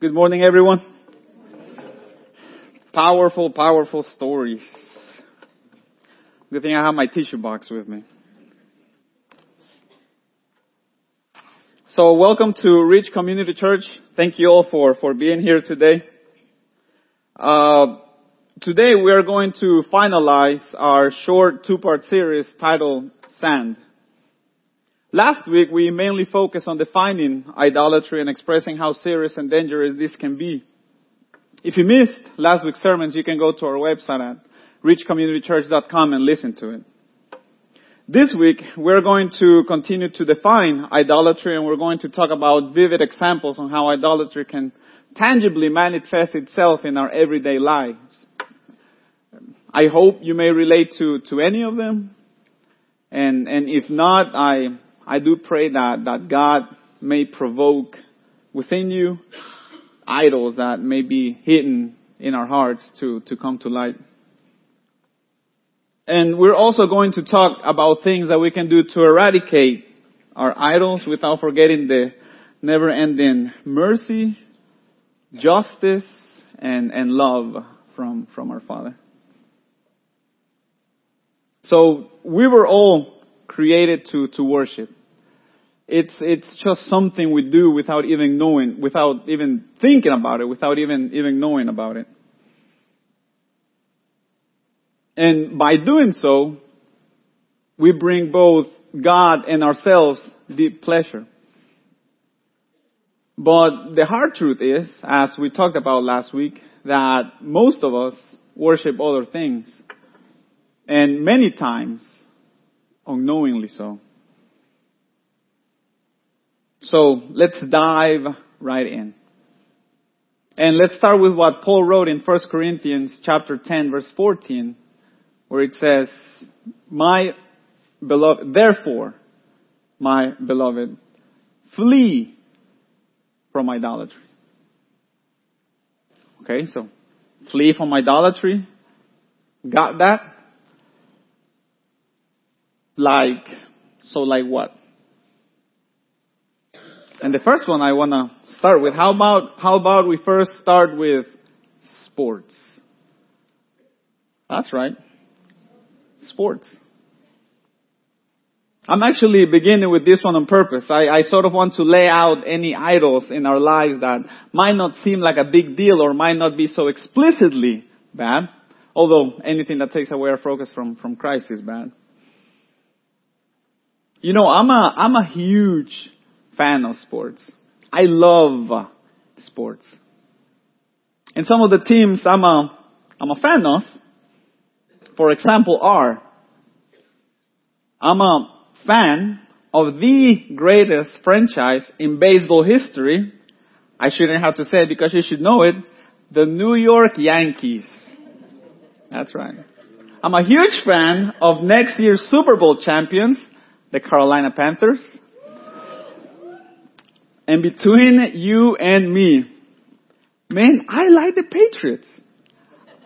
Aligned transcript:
Good 0.00 0.14
morning, 0.14 0.42
everyone. 0.42 0.80
Powerful, 2.92 3.50
powerful 3.50 4.04
stories. 4.04 4.62
Good 6.52 6.62
thing 6.62 6.76
I 6.76 6.86
have 6.86 6.94
my 6.94 7.06
tissue 7.06 7.38
box 7.38 7.68
with 7.68 7.88
me. 7.88 8.04
So 11.88 12.12
welcome 12.12 12.54
to 12.62 12.80
Reach 12.84 13.10
Community 13.12 13.54
Church. 13.54 13.82
Thank 14.14 14.38
you 14.38 14.46
all 14.46 14.64
for, 14.70 14.94
for 14.94 15.14
being 15.14 15.40
here 15.40 15.60
today. 15.60 16.04
Uh, 17.34 17.96
today 18.60 18.94
we 18.94 19.10
are 19.10 19.24
going 19.24 19.52
to 19.58 19.82
finalize 19.92 20.62
our 20.76 21.10
short 21.24 21.66
two-part 21.66 22.04
series 22.04 22.46
titled 22.60 23.10
Sand. 23.40 23.76
Last 25.10 25.48
week 25.48 25.70
we 25.72 25.90
mainly 25.90 26.26
focused 26.26 26.68
on 26.68 26.76
defining 26.76 27.46
idolatry 27.56 28.20
and 28.20 28.28
expressing 28.28 28.76
how 28.76 28.92
serious 28.92 29.38
and 29.38 29.50
dangerous 29.50 29.94
this 29.96 30.14
can 30.16 30.36
be. 30.36 30.64
If 31.64 31.78
you 31.78 31.84
missed 31.84 32.20
last 32.36 32.62
week's 32.62 32.82
sermons, 32.82 33.16
you 33.16 33.24
can 33.24 33.38
go 33.38 33.52
to 33.52 33.66
our 33.66 33.76
website 33.76 34.20
at 34.20 34.36
reachcommunitychurch.com 34.84 36.12
and 36.12 36.24
listen 36.24 36.54
to 36.56 36.70
it. 36.70 36.82
This 38.06 38.34
week, 38.38 38.62
we're 38.76 39.00
going 39.00 39.30
to 39.38 39.64
continue 39.66 40.10
to 40.10 40.24
define 40.26 40.86
idolatry 40.92 41.56
and 41.56 41.64
we're 41.64 41.76
going 41.76 42.00
to 42.00 42.10
talk 42.10 42.30
about 42.30 42.74
vivid 42.74 43.00
examples 43.00 43.58
on 43.58 43.70
how 43.70 43.88
idolatry 43.88 44.44
can 44.44 44.72
tangibly 45.16 45.70
manifest 45.70 46.34
itself 46.34 46.84
in 46.84 46.98
our 46.98 47.10
everyday 47.10 47.58
lives. 47.58 47.98
I 49.72 49.86
hope 49.86 50.18
you 50.20 50.34
may 50.34 50.50
relate 50.50 50.92
to, 50.98 51.20
to 51.30 51.40
any 51.40 51.62
of 51.62 51.76
them. 51.76 52.14
And, 53.10 53.48
and 53.48 53.70
if 53.70 53.88
not, 53.88 54.34
I, 54.34 54.78
I 55.08 55.20
do 55.20 55.36
pray 55.36 55.70
that, 55.70 56.04
that 56.04 56.28
God 56.28 56.64
may 57.00 57.24
provoke 57.24 57.96
within 58.52 58.90
you 58.90 59.18
idols 60.06 60.56
that 60.56 60.80
may 60.80 61.00
be 61.02 61.32
hidden 61.32 61.96
in 62.18 62.34
our 62.34 62.46
hearts 62.46 62.90
to, 63.00 63.20
to 63.20 63.36
come 63.36 63.58
to 63.58 63.68
light. 63.68 63.96
And 66.06 66.38
we're 66.38 66.54
also 66.54 66.86
going 66.86 67.12
to 67.12 67.22
talk 67.22 67.58
about 67.64 67.98
things 68.02 68.28
that 68.28 68.38
we 68.38 68.50
can 68.50 68.68
do 68.68 68.82
to 68.82 69.02
eradicate 69.02 69.86
our 70.36 70.58
idols 70.58 71.04
without 71.06 71.40
forgetting 71.40 71.88
the 71.88 72.12
never 72.60 72.90
ending 72.90 73.52
mercy, 73.64 74.38
justice, 75.34 76.06
and, 76.58 76.90
and 76.90 77.10
love 77.10 77.64
from, 77.96 78.26
from 78.34 78.50
our 78.50 78.60
Father. 78.60 78.96
So 81.62 82.10
we 82.24 82.46
were 82.46 82.66
all 82.66 83.22
created 83.46 84.08
to, 84.12 84.28
to 84.28 84.42
worship. 84.42 84.90
It's, 85.88 86.14
it's 86.20 86.54
just 86.62 86.82
something 86.82 87.32
we 87.32 87.50
do 87.50 87.70
without 87.70 88.04
even 88.04 88.36
knowing, 88.36 88.78
without 88.80 89.26
even 89.26 89.64
thinking 89.80 90.12
about 90.12 90.42
it, 90.42 90.44
without 90.44 90.78
even, 90.78 91.10
even 91.14 91.40
knowing 91.40 91.68
about 91.68 91.96
it. 91.96 92.06
And 95.16 95.58
by 95.58 95.78
doing 95.78 96.12
so, 96.12 96.58
we 97.78 97.92
bring 97.92 98.30
both 98.30 98.66
God 99.00 99.46
and 99.48 99.64
ourselves 99.64 100.20
deep 100.54 100.82
pleasure. 100.82 101.26
But 103.38 103.94
the 103.94 104.04
hard 104.04 104.34
truth 104.34 104.60
is, 104.60 104.90
as 105.02 105.30
we 105.38 105.48
talked 105.48 105.76
about 105.76 106.02
last 106.02 106.34
week, 106.34 106.60
that 106.84 107.40
most 107.40 107.82
of 107.82 107.94
us 107.94 108.14
worship 108.54 109.00
other 109.00 109.24
things. 109.24 109.72
And 110.86 111.24
many 111.24 111.50
times, 111.50 112.06
unknowingly 113.06 113.68
so. 113.68 114.00
So 116.82 117.22
let's 117.30 117.58
dive 117.60 118.22
right 118.60 118.86
in. 118.86 119.14
And 120.56 120.76
let's 120.76 120.96
start 120.96 121.20
with 121.20 121.34
what 121.34 121.62
Paul 121.62 121.84
wrote 121.84 122.08
in 122.08 122.20
1 122.24 122.38
Corinthians 122.50 123.18
chapter 123.22 123.58
10 123.62 123.90
verse 123.90 124.10
14, 124.16 124.76
where 125.48 125.62
it 125.62 125.74
says, 125.74 126.08
my 126.90 127.34
beloved, 128.04 128.52
therefore, 128.52 129.14
my 129.98 130.32
beloved, 130.44 130.96
flee 131.76 132.36
from 133.52 133.70
idolatry. 133.70 134.22
Okay, 136.42 136.66
so 136.66 136.88
flee 137.50 137.74
from 137.76 137.92
idolatry. 137.92 138.66
Got 139.68 139.98
that? 139.98 140.20
Like, 142.96 143.46
so 144.02 144.20
like 144.20 144.44
what? 144.44 144.77
And 147.20 147.34
the 147.34 147.40
first 147.40 147.68
one 147.68 147.82
I 147.82 147.92
want 147.94 148.12
to 148.12 148.30
start 148.58 148.80
with, 148.80 148.94
how 148.94 149.12
about, 149.12 149.58
how 149.58 149.76
about 149.76 150.06
we 150.06 150.18
first 150.24 150.52
start 150.60 150.96
with 150.96 151.26
sports? 152.04 152.54
That's 154.48 154.72
right. 154.72 154.92
Sports. 156.20 156.68
I'm 158.88 159.02
actually 159.02 159.44
beginning 159.44 159.90
with 159.90 160.06
this 160.06 160.20
one 160.22 160.34
on 160.36 160.46
purpose. 160.46 160.86
I, 160.88 161.08
I 161.08 161.22
sort 161.22 161.44
of 161.44 161.52
want 161.52 161.74
to 161.74 161.82
lay 161.82 162.08
out 162.08 162.44
any 162.46 162.74
idols 162.74 163.26
in 163.30 163.44
our 163.44 163.58
lives 163.58 164.00
that 164.00 164.20
might 164.52 164.76
not 164.76 164.96
seem 165.04 165.18
like 165.18 165.36
a 165.36 165.44
big 165.44 165.76
deal 165.76 166.00
or 166.00 166.14
might 166.14 166.36
not 166.36 166.56
be 166.56 166.68
so 166.68 166.88
explicitly 166.88 167.84
bad. 168.14 168.48
Although 168.94 169.38
anything 169.44 169.78
that 169.78 169.92
takes 169.92 170.10
away 170.10 170.30
our 170.30 170.38
focus 170.38 170.70
from, 170.74 170.96
from 170.96 171.16
Christ 171.16 171.46
is 171.50 171.60
bad. 171.60 171.92
You 174.20 174.32
know, 174.32 174.46
I'm 174.48 174.70
a, 174.70 174.94
I'm 174.96 175.14
a 175.16 175.26
huge 175.26 176.10
fan 176.58 176.84
of 176.84 176.96
sports. 176.96 177.40
I 177.90 178.02
love 178.02 178.88
sports. 179.38 179.86
And 181.34 181.46
some 181.46 181.62
of 181.62 181.70
the 181.70 181.78
teams 181.78 182.22
I'm 182.26 182.44
a, 182.44 182.78
I'm 183.20 183.30
a 183.30 183.36
fan 183.36 183.64
of, 183.64 183.82
for 185.16 185.30
example, 185.30 185.78
are, 185.80 186.22
I'm 188.00 188.20
a 188.20 188.64
fan 188.86 189.40
of 189.72 189.94
the 189.96 190.44
greatest 190.54 191.10
franchise 191.24 191.90
in 191.98 192.18
baseball 192.18 192.62
history. 192.62 193.32
I 193.98 194.10
shouldn't 194.10 194.42
have 194.42 194.56
to 194.56 194.64
say 194.64 194.78
it 194.78 194.88
because 194.88 195.14
you 195.14 195.22
should 195.22 195.40
know 195.40 195.62
it. 195.62 195.74
The 196.30 196.46
New 196.46 196.74
York 196.74 197.12
Yankees. 197.16 197.86
That's 199.10 199.34
right. 199.34 199.54
I'm 200.22 200.34
a 200.34 200.44
huge 200.44 200.84
fan 200.84 201.32
of 201.40 201.62
next 201.62 201.98
year's 201.98 202.20
Super 202.30 202.56
Bowl 202.56 202.80
champions, 202.80 203.38
the 203.92 204.00
Carolina 204.00 204.50
Panthers. 204.50 205.04
And 207.48 207.62
between 207.62 208.32
you 208.34 208.76
and 208.76 209.10
me, 209.12 209.42
man, 210.50 210.84
I 210.86 211.08
like 211.08 211.34
the 211.34 211.44
Patriots. 211.44 212.06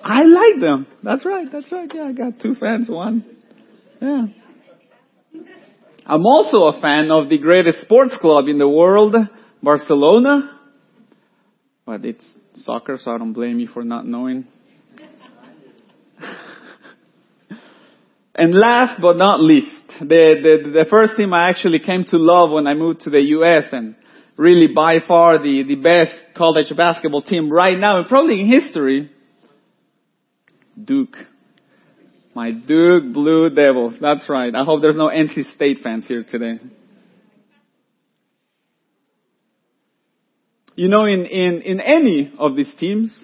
I 0.03 0.25
like 0.25 0.61
them. 0.61 0.89
That's 1.05 1.25
right. 1.25 1.47
That's 1.51 1.71
right. 1.71 1.89
Yeah, 1.95 2.07
I 2.09 2.13
got 2.13 2.41
two 2.41 2.57
fans. 2.57 2.91
One. 2.91 3.25
Yeah. 4.01 4.25
I'm 6.05 6.27
also 6.27 6.65
a 6.77 6.81
fan 6.81 7.13
of 7.13 7.29
the 7.29 7.39
greatest 7.39 7.83
sports 7.83 8.19
club 8.21 8.49
in 8.49 8.59
the 8.59 8.67
world, 8.67 9.15
Barcelona. 9.63 10.59
But 11.87 12.05
it's 12.05 12.29
soccer, 12.57 12.99
so 12.99 13.13
I 13.13 13.19
don't 13.19 13.35
blame 13.35 13.61
you 13.61 13.69
for 13.69 13.85
not 13.85 14.05
knowing. 14.05 14.49
and 18.35 18.53
last 18.53 19.01
but 19.01 19.17
not 19.17 19.41
least, 19.41 19.71
the, 20.01 20.05
the, 20.65 20.71
the 20.71 20.87
first 20.91 21.13
team 21.17 21.33
I 21.33 21.49
actually 21.49 21.79
came 21.79 22.03
to 22.07 22.17
love 22.19 22.51
when 22.51 22.67
I 22.67 22.75
moved 22.75 23.03
to 23.03 23.11
the 23.11 23.21
US 23.21 23.67
and 23.71 23.95
really 24.43 24.67
by 24.67 24.97
far 25.07 25.39
the, 25.39 25.63
the 25.63 25.77
best 25.77 26.13
college 26.37 26.67
basketball 26.77 27.23
team 27.23 27.51
right 27.51 27.79
now 27.79 27.99
and 27.99 28.09
probably 28.09 28.41
in 28.41 28.49
history, 28.49 29.11
Duke. 30.83 31.17
My 32.35 32.51
Duke 32.51 33.13
Blue 33.13 33.51
Devils. 33.51 33.95
That's 34.01 34.29
right. 34.29 34.53
I 34.55 34.65
hope 34.65 34.83
there's 34.83 34.97
no 34.97 35.09
NC 35.09 35.55
State 35.55 35.79
fans 35.83 36.09
here 36.09 36.25
today. 36.25 36.59
You 40.75 40.89
know, 40.89 41.05
in, 41.05 41.27
in, 41.27 41.61
in 41.63 41.81
any 41.81 42.33
of 42.39 42.57
these 42.57 42.73
teams, 42.81 43.15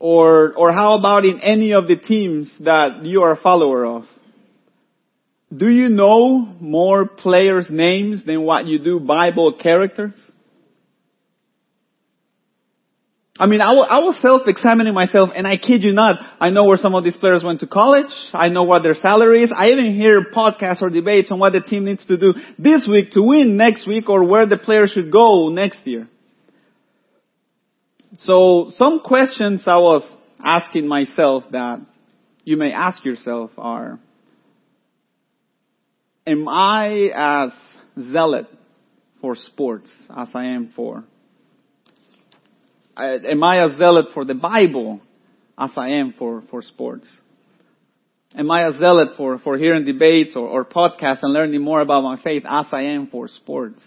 or, 0.00 0.52
or 0.54 0.72
how 0.72 0.98
about 0.98 1.24
in 1.24 1.40
any 1.40 1.72
of 1.72 1.86
the 1.86 1.96
teams 1.96 2.52
that 2.60 3.04
you 3.04 3.22
are 3.22 3.32
a 3.32 3.40
follower 3.40 3.86
of? 3.86 4.04
Do 5.54 5.68
you 5.68 5.88
know 5.88 6.40
more 6.60 7.06
players' 7.06 7.68
names 7.70 8.24
than 8.24 8.42
what 8.42 8.66
you 8.66 8.78
do 8.78 9.00
Bible 9.00 9.54
characters? 9.54 10.12
I 13.40 13.46
mean, 13.46 13.60
I, 13.60 13.70
was 13.72 14.18
self-examining 14.20 14.92
myself, 14.94 15.30
and 15.34 15.46
I 15.46 15.56
kid 15.58 15.84
you 15.84 15.92
not, 15.92 16.18
I 16.40 16.50
know 16.50 16.64
where 16.64 16.76
some 16.76 16.96
of 16.96 17.04
these 17.04 17.16
players 17.16 17.44
went 17.44 17.60
to 17.60 17.68
college. 17.68 18.10
I 18.32 18.48
know 18.48 18.64
what 18.64 18.82
their 18.82 18.96
salary 18.96 19.44
is. 19.44 19.52
I 19.54 19.66
even 19.68 19.94
hear 19.94 20.24
podcasts 20.34 20.82
or 20.82 20.90
debates 20.90 21.30
on 21.30 21.38
what 21.38 21.52
the 21.52 21.60
team 21.60 21.84
needs 21.84 22.04
to 22.06 22.16
do 22.16 22.34
this 22.58 22.86
week 22.90 23.12
to 23.12 23.22
win 23.22 23.56
next 23.56 23.86
week, 23.86 24.08
or 24.08 24.24
where 24.24 24.44
the 24.44 24.58
player 24.58 24.88
should 24.88 25.12
go 25.12 25.50
next 25.50 25.86
year. 25.86 26.08
So, 28.18 28.66
some 28.70 29.00
questions 29.00 29.62
I 29.66 29.78
was 29.78 30.02
asking 30.44 30.88
myself 30.88 31.44
that 31.52 31.80
you 32.42 32.56
may 32.56 32.72
ask 32.72 33.04
yourself 33.04 33.52
are, 33.56 34.00
am 36.28 36.48
I 36.48 37.10
as 37.14 37.52
zealot 38.10 38.46
for 39.20 39.34
sports 39.34 39.90
as 40.16 40.28
I 40.34 40.46
am 40.46 40.72
for 40.74 41.04
uh, 42.98 43.18
Am 43.30 43.42
I, 43.44 43.64
as 43.64 43.78
zealot 43.78 44.06
for 44.12 44.24
the 44.24 44.34
Bible 44.34 45.00
as 45.56 45.70
I 45.76 45.90
am 45.90 46.14
for, 46.18 46.42
for 46.50 46.62
sports? 46.62 47.08
Am 48.34 48.50
I 48.50 48.66
a 48.66 48.72
zealot 48.72 49.10
for, 49.16 49.38
for 49.38 49.56
hearing 49.56 49.84
debates 49.84 50.34
or, 50.34 50.48
or 50.48 50.64
podcasts 50.64 51.20
and 51.22 51.32
learning 51.32 51.62
more 51.62 51.80
about 51.80 52.02
my 52.02 52.20
faith 52.20 52.42
as 52.48 52.66
I 52.72 52.82
am 52.82 53.06
for 53.06 53.28
sports? 53.28 53.80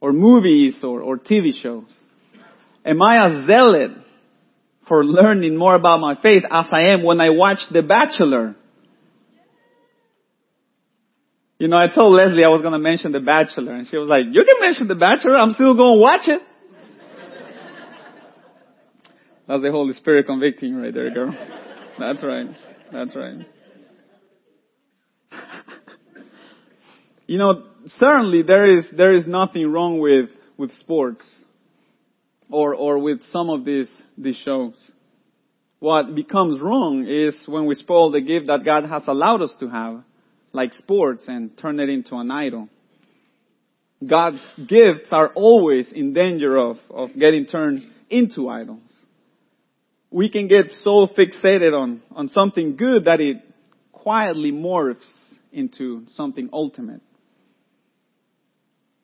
Or 0.00 0.12
movies 0.12 0.80
or, 0.82 1.00
or 1.00 1.16
TV 1.16 1.52
shows? 1.62 1.94
Am 2.84 3.00
I 3.00 3.24
a 3.24 3.46
zealot 3.46 3.92
for 4.88 5.04
learning 5.04 5.56
more 5.56 5.76
about 5.76 6.00
my 6.00 6.20
faith 6.20 6.42
as 6.50 6.66
I 6.72 6.88
am 6.88 7.04
when 7.04 7.20
I 7.20 7.30
watch 7.30 7.60
The 7.72 7.82
Bachelor? 7.82 8.56
You 11.58 11.68
know, 11.68 11.76
I 11.76 11.86
told 11.86 12.14
Leslie 12.14 12.44
I 12.44 12.48
was 12.48 12.62
going 12.62 12.72
to 12.72 12.78
mention 12.78 13.12
The 13.12 13.20
Bachelor 13.20 13.74
and 13.74 13.86
she 13.86 13.96
was 13.96 14.08
like, 14.08 14.24
you 14.30 14.44
can 14.44 14.60
mention 14.60 14.88
The 14.88 14.96
Bachelor, 14.96 15.36
I'm 15.36 15.52
still 15.52 15.76
going 15.76 15.98
to 15.98 16.00
watch 16.00 16.26
it. 16.26 16.42
That's 19.46 19.62
the 19.62 19.70
Holy 19.70 19.92
Spirit 19.94 20.26
convicting 20.26 20.74
right 20.74 20.92
there, 20.92 21.10
girl. 21.10 21.36
That's 21.98 22.24
right. 22.24 22.46
That's 22.92 23.14
right. 23.14 23.46
you 27.26 27.38
know, 27.38 27.62
certainly 27.98 28.42
there 28.42 28.78
is, 28.78 28.88
there 28.96 29.14
is 29.14 29.26
nothing 29.26 29.70
wrong 29.70 30.00
with, 30.00 30.30
with 30.56 30.74
sports 30.74 31.22
or, 32.50 32.74
or 32.74 32.98
with 32.98 33.22
some 33.30 33.48
of 33.48 33.64
these, 33.64 33.88
these 34.18 34.36
shows. 34.36 34.74
What 35.78 36.16
becomes 36.16 36.60
wrong 36.60 37.06
is 37.06 37.36
when 37.46 37.66
we 37.66 37.76
spoil 37.76 38.10
the 38.10 38.20
gift 38.20 38.48
that 38.48 38.64
God 38.64 38.86
has 38.86 39.04
allowed 39.06 39.42
us 39.42 39.54
to 39.60 39.68
have, 39.68 40.02
like 40.54 40.72
sports, 40.74 41.24
and 41.26 41.56
turn 41.58 41.80
it 41.80 41.90
into 41.90 42.14
an 42.16 42.30
idol. 42.30 42.68
God's 44.06 44.40
gifts 44.56 45.10
are 45.12 45.28
always 45.34 45.92
in 45.92 46.14
danger 46.14 46.56
of, 46.56 46.78
of 46.90 47.10
getting 47.18 47.46
turned 47.46 47.82
into 48.08 48.48
idols. 48.48 48.80
We 50.10 50.30
can 50.30 50.46
get 50.46 50.72
so 50.82 51.08
fixated 51.08 51.72
on, 51.72 52.02
on 52.12 52.28
something 52.28 52.76
good 52.76 53.06
that 53.06 53.20
it 53.20 53.38
quietly 53.92 54.52
morphs 54.52 55.08
into 55.52 56.04
something 56.08 56.50
ultimate. 56.52 57.00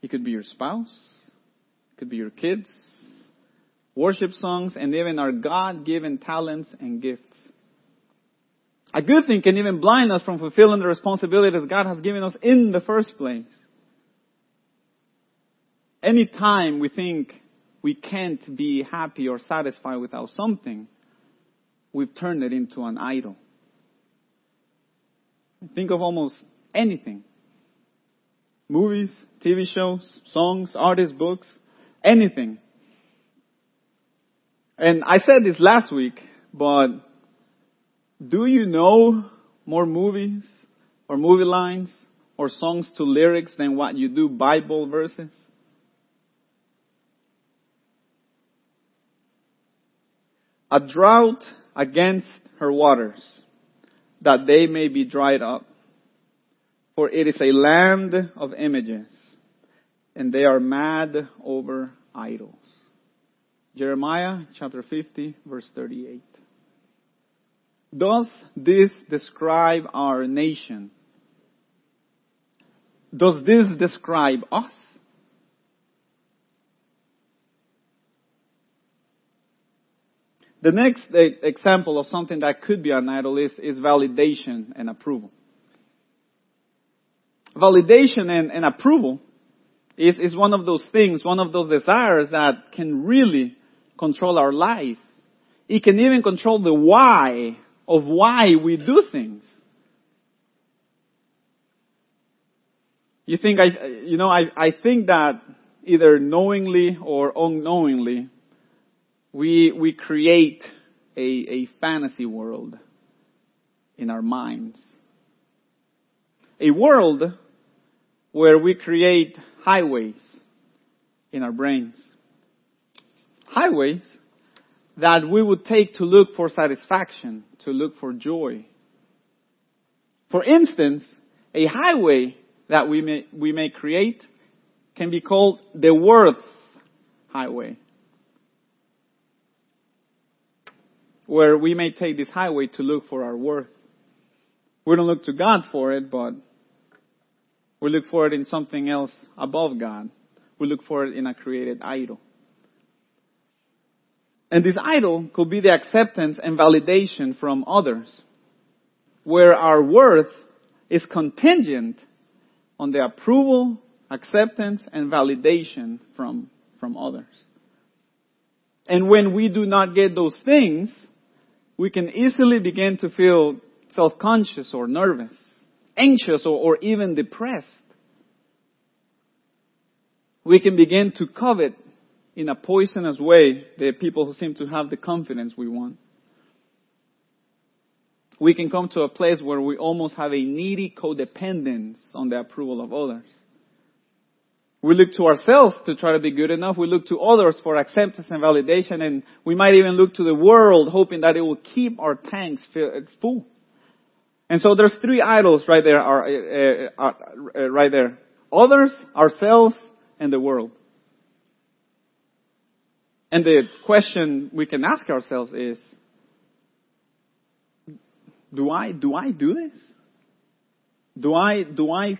It 0.02 0.11
could 0.11 0.25
be 0.25 0.31
your 0.31 0.44
spouse, 0.44 0.93
it 1.93 1.99
could 1.99 2.11
be 2.11 2.17
your 2.17 2.31
kids, 2.31 2.70
worship 3.94 4.32
songs, 4.32 4.75
and 4.76 4.94
even 4.94 5.19
our 5.19 5.32
God-given 5.32 6.19
talents 6.19 6.75
and 6.79 7.02
gifts. 7.02 7.37
A 8.92 9.02
good 9.02 9.26
thing 9.26 9.42
can 9.42 9.56
even 9.56 9.81
blind 9.81 10.10
us 10.10 10.22
from 10.22 10.38
fulfilling 10.38 10.81
the 10.81 10.87
responsibilities 10.87 11.66
God 11.69 11.87
has 11.87 12.00
given 12.00 12.22
us 12.22 12.37
in 12.42 12.72
the 12.72 12.81
first 12.81 13.16
place. 13.16 13.44
Anytime 16.02 16.81
we 16.81 16.88
think 16.88 17.34
we 17.82 17.94
can't 17.94 18.56
be 18.56 18.82
happy 18.82 19.28
or 19.28 19.38
satisfied 19.38 19.96
without 19.96 20.31
something, 20.31 20.88
we've 21.92 22.14
turned 22.14 22.42
it 22.42 22.52
into 22.52 22.82
an 22.84 22.98
idol. 22.98 23.37
Think 25.75 25.90
of 25.90 26.00
almost 26.00 26.34
anything. 26.75 27.22
Movies, 28.69 29.12
TV 29.44 29.66
shows, 29.66 30.20
songs, 30.28 30.72
artists, 30.75 31.14
books, 31.14 31.46
anything. 32.04 32.58
And 34.78 35.04
I 35.04 35.19
said 35.19 35.44
this 35.44 35.56
last 35.58 35.92
week, 35.92 36.19
but 36.54 36.88
do 38.26 38.46
you 38.46 38.67
know 38.67 39.25
more 39.64 39.87
movies 39.87 40.44
or 41.08 41.17
movie 41.17 41.44
lines 41.44 41.90
or 42.37 42.49
songs 42.49 42.90
to 42.96 43.05
lyrics 43.05 43.55
than 43.56 43.76
what 43.76 43.96
you 43.96 44.08
do 44.08 44.28
Bible 44.28 44.88
verses? 44.88 45.31
A 50.70 50.81
drought 50.81 51.43
against 51.75 52.28
her 52.58 52.70
waters, 52.70 53.25
that 54.20 54.46
they 54.46 54.66
may 54.66 54.88
be 54.88 55.05
dried 55.05 55.43
up. 55.43 55.66
For 56.94 57.08
it 57.08 57.26
is 57.26 57.40
a 57.40 57.52
land 57.52 58.14
of 58.37 58.52
images, 58.52 59.06
and 60.14 60.32
they 60.32 60.44
are 60.44 60.61
mad 60.61 61.28
over 61.43 61.93
idols. 62.14 62.55
Jeremiah 63.75 64.40
chapter 64.58 64.82
50 64.82 65.37
verse 65.46 65.69
38. 65.75 66.23
Does 67.96 68.31
this 68.56 68.90
describe 69.08 69.84
our 69.92 70.26
nation? 70.26 70.90
Does 73.14 73.44
this 73.44 73.66
describe 73.78 74.40
us? 74.52 74.72
The 80.62 80.72
next 80.72 81.06
example 81.12 81.98
of 81.98 82.06
something 82.06 82.40
that 82.40 82.62
could 82.62 82.82
be 82.82 82.90
an 82.90 83.08
idol 83.08 83.38
is, 83.38 83.52
is 83.58 83.81
validation 83.81 84.72
and 84.76 84.90
approval. 84.90 85.31
Validation 87.56 88.28
and, 88.28 88.52
and 88.52 88.64
approval 88.64 89.20
is, 89.96 90.19
is 90.19 90.37
one 90.37 90.52
of 90.52 90.66
those 90.66 90.84
things, 90.92 91.25
one 91.25 91.40
of 91.40 91.52
those 91.52 91.69
desires 91.70 92.28
that 92.31 92.72
can 92.72 93.04
really 93.04 93.56
control 93.98 94.38
our 94.38 94.52
life. 94.52 94.98
It 95.66 95.82
can 95.82 95.98
even 95.98 96.22
control 96.22 96.62
the 96.62 96.75
why 96.75 97.56
of 97.90 98.04
why 98.04 98.54
we 98.54 98.76
do 98.76 99.02
things. 99.10 99.42
You 103.26 103.37
think 103.37 103.58
I, 103.58 103.87
you 104.06 104.16
know, 104.16 104.28
I, 104.28 104.44
I 104.56 104.70
think 104.70 105.08
that 105.08 105.42
either 105.84 106.19
knowingly 106.20 106.96
or 107.02 107.32
unknowingly, 107.34 108.28
we, 109.32 109.72
we 109.72 109.92
create 109.92 110.62
a, 111.16 111.20
a 111.20 111.66
fantasy 111.81 112.26
world 112.26 112.78
in 113.98 114.08
our 114.08 114.22
minds. 114.22 114.78
A 116.60 116.70
world 116.70 117.25
where 118.31 118.58
we 118.58 118.75
create 118.75 119.37
highways 119.64 120.20
in 121.32 121.42
our 121.42 121.52
brains 121.52 121.96
highways 123.50 124.02
that 124.96 125.28
we 125.28 125.42
would 125.42 125.64
take 125.64 125.94
to 125.94 126.04
look 126.04 126.34
for 126.37 126.48
satisfaction, 126.48 127.44
to 127.64 127.70
look 127.70 127.98
for 127.98 128.12
joy. 128.12 128.66
For 130.31 130.44
instance, 130.44 131.04
a 131.54 131.66
highway 131.66 132.37
that 132.69 132.88
we 132.88 133.02
may, 133.02 133.26
we 133.32 133.52
may 133.52 133.70
create 133.70 134.25
can 134.94 135.10
be 135.10 135.20
called 135.20 135.60
the 135.75 135.94
worth 135.94 136.37
highway. 137.28 137.76
Where 141.26 141.56
we 141.56 141.75
may 141.75 141.92
take 141.92 142.16
this 142.16 142.28
highway 142.28 142.66
to 142.75 142.82
look 142.82 143.09
for 143.09 143.25
our 143.25 143.37
worth. 143.37 143.68
We 144.85 144.97
don't 144.97 145.06
look 145.06 145.25
to 145.25 145.32
God 145.32 145.64
for 145.70 145.92
it, 145.92 146.11
but 146.11 146.35
we 147.80 147.90
look 147.90 148.06
for 148.11 148.26
it 148.26 148.32
in 148.32 148.44
something 148.44 148.88
else 148.88 149.12
above 149.38 149.78
God. 149.78 150.11
We 150.59 150.66
look 150.66 150.85
for 150.85 151.06
it 151.06 151.16
in 151.16 151.26
a 151.26 151.35
created 151.35 151.80
idol. 151.82 152.20
And 154.50 154.64
this 154.64 154.76
idol 154.80 155.28
could 155.33 155.49
be 155.49 155.61
the 155.61 155.71
acceptance 155.71 156.38
and 156.42 156.59
validation 156.59 157.38
from 157.38 157.64
others, 157.66 158.21
where 159.23 159.54
our 159.54 159.83
worth 159.83 160.33
is 160.88 161.07
contingent 161.07 162.00
on 162.78 162.90
the 162.90 163.04
approval, 163.04 163.78
acceptance, 164.11 164.85
and 164.92 165.12
validation 165.12 166.00
from, 166.16 166.50
from 166.80 166.97
others. 166.97 167.26
And 168.88 169.09
when 169.09 169.35
we 169.35 169.49
do 169.49 169.66
not 169.66 169.95
get 169.95 170.16
those 170.16 170.37
things, 170.45 170.92
we 171.76 171.90
can 171.90 172.09
easily 172.11 172.59
begin 172.59 172.99
to 172.99 173.09
feel 173.09 173.57
self-conscious 173.90 174.75
or 174.75 174.88
nervous, 174.88 175.35
anxious 175.97 176.45
or, 176.45 176.59
or 176.59 176.78
even 176.78 177.14
depressed. 177.14 177.69
We 180.42 180.59
can 180.59 180.75
begin 180.75 181.12
to 181.19 181.26
covet 181.28 181.75
in 182.40 182.49
a 182.49 182.54
poisonous 182.54 183.18
way 183.18 183.66
the 183.78 183.92
people 183.92 184.25
who 184.25 184.32
seem 184.32 184.54
to 184.54 184.66
have 184.66 184.88
the 184.88 184.97
confidence 184.97 185.52
we 185.56 185.68
want. 185.68 185.99
We 188.38 188.54
can 188.54 188.70
come 188.70 188.88
to 188.94 189.02
a 189.02 189.11
place 189.11 189.42
where 189.42 189.61
we 189.61 189.76
almost 189.76 190.14
have 190.14 190.32
a 190.32 190.42
needy 190.42 190.94
codependence 190.97 191.99
on 192.14 192.30
the 192.30 192.40
approval 192.40 192.80
of 192.80 192.94
others. 192.94 193.26
We 194.80 194.94
look 194.94 195.12
to 195.18 195.26
ourselves 195.26 195.76
to 195.85 195.94
try 195.94 196.12
to 196.12 196.18
be 196.18 196.30
good 196.30 196.50
enough. 196.50 196.78
We 196.78 196.87
look 196.87 197.09
to 197.09 197.20
others 197.20 197.61
for 197.62 197.76
acceptance 197.76 198.26
and 198.30 198.42
validation 198.42 199.02
and 199.02 199.23
we 199.44 199.54
might 199.54 199.75
even 199.75 199.92
look 199.92 200.14
to 200.14 200.25
the 200.25 200.35
world 200.35 200.88
hoping 200.88 201.20
that 201.20 201.37
it 201.37 201.42
will 201.42 201.56
keep 201.56 202.00
our 202.00 202.14
tanks 202.14 202.66
full. 203.20 203.44
And 204.49 204.62
so 204.62 204.75
there's 204.75 204.94
three 205.02 205.20
idols 205.20 205.64
right 205.68 205.85
there, 205.85 206.00
uh, 206.00 206.88
uh, 206.99 207.12
uh, 207.54 207.68
right 207.68 207.92
there. 207.92 208.18
Others, 208.50 208.97
ourselves, 209.14 209.76
and 210.18 210.32
the 210.32 210.40
world. 210.40 210.70
And 213.32 213.44
the 213.44 213.62
question 213.87 214.50
we 214.52 214.66
can 214.66 214.84
ask 214.84 215.08
ourselves 215.08 215.52
is, 215.52 215.78
do 218.52 218.70
I, 218.70 218.92
do 218.92 219.14
I 219.14 219.30
do 219.30 219.54
this? 219.54 219.78
Do 221.18 221.34
I, 221.34 221.62
do 221.62 221.92
I 221.92 222.18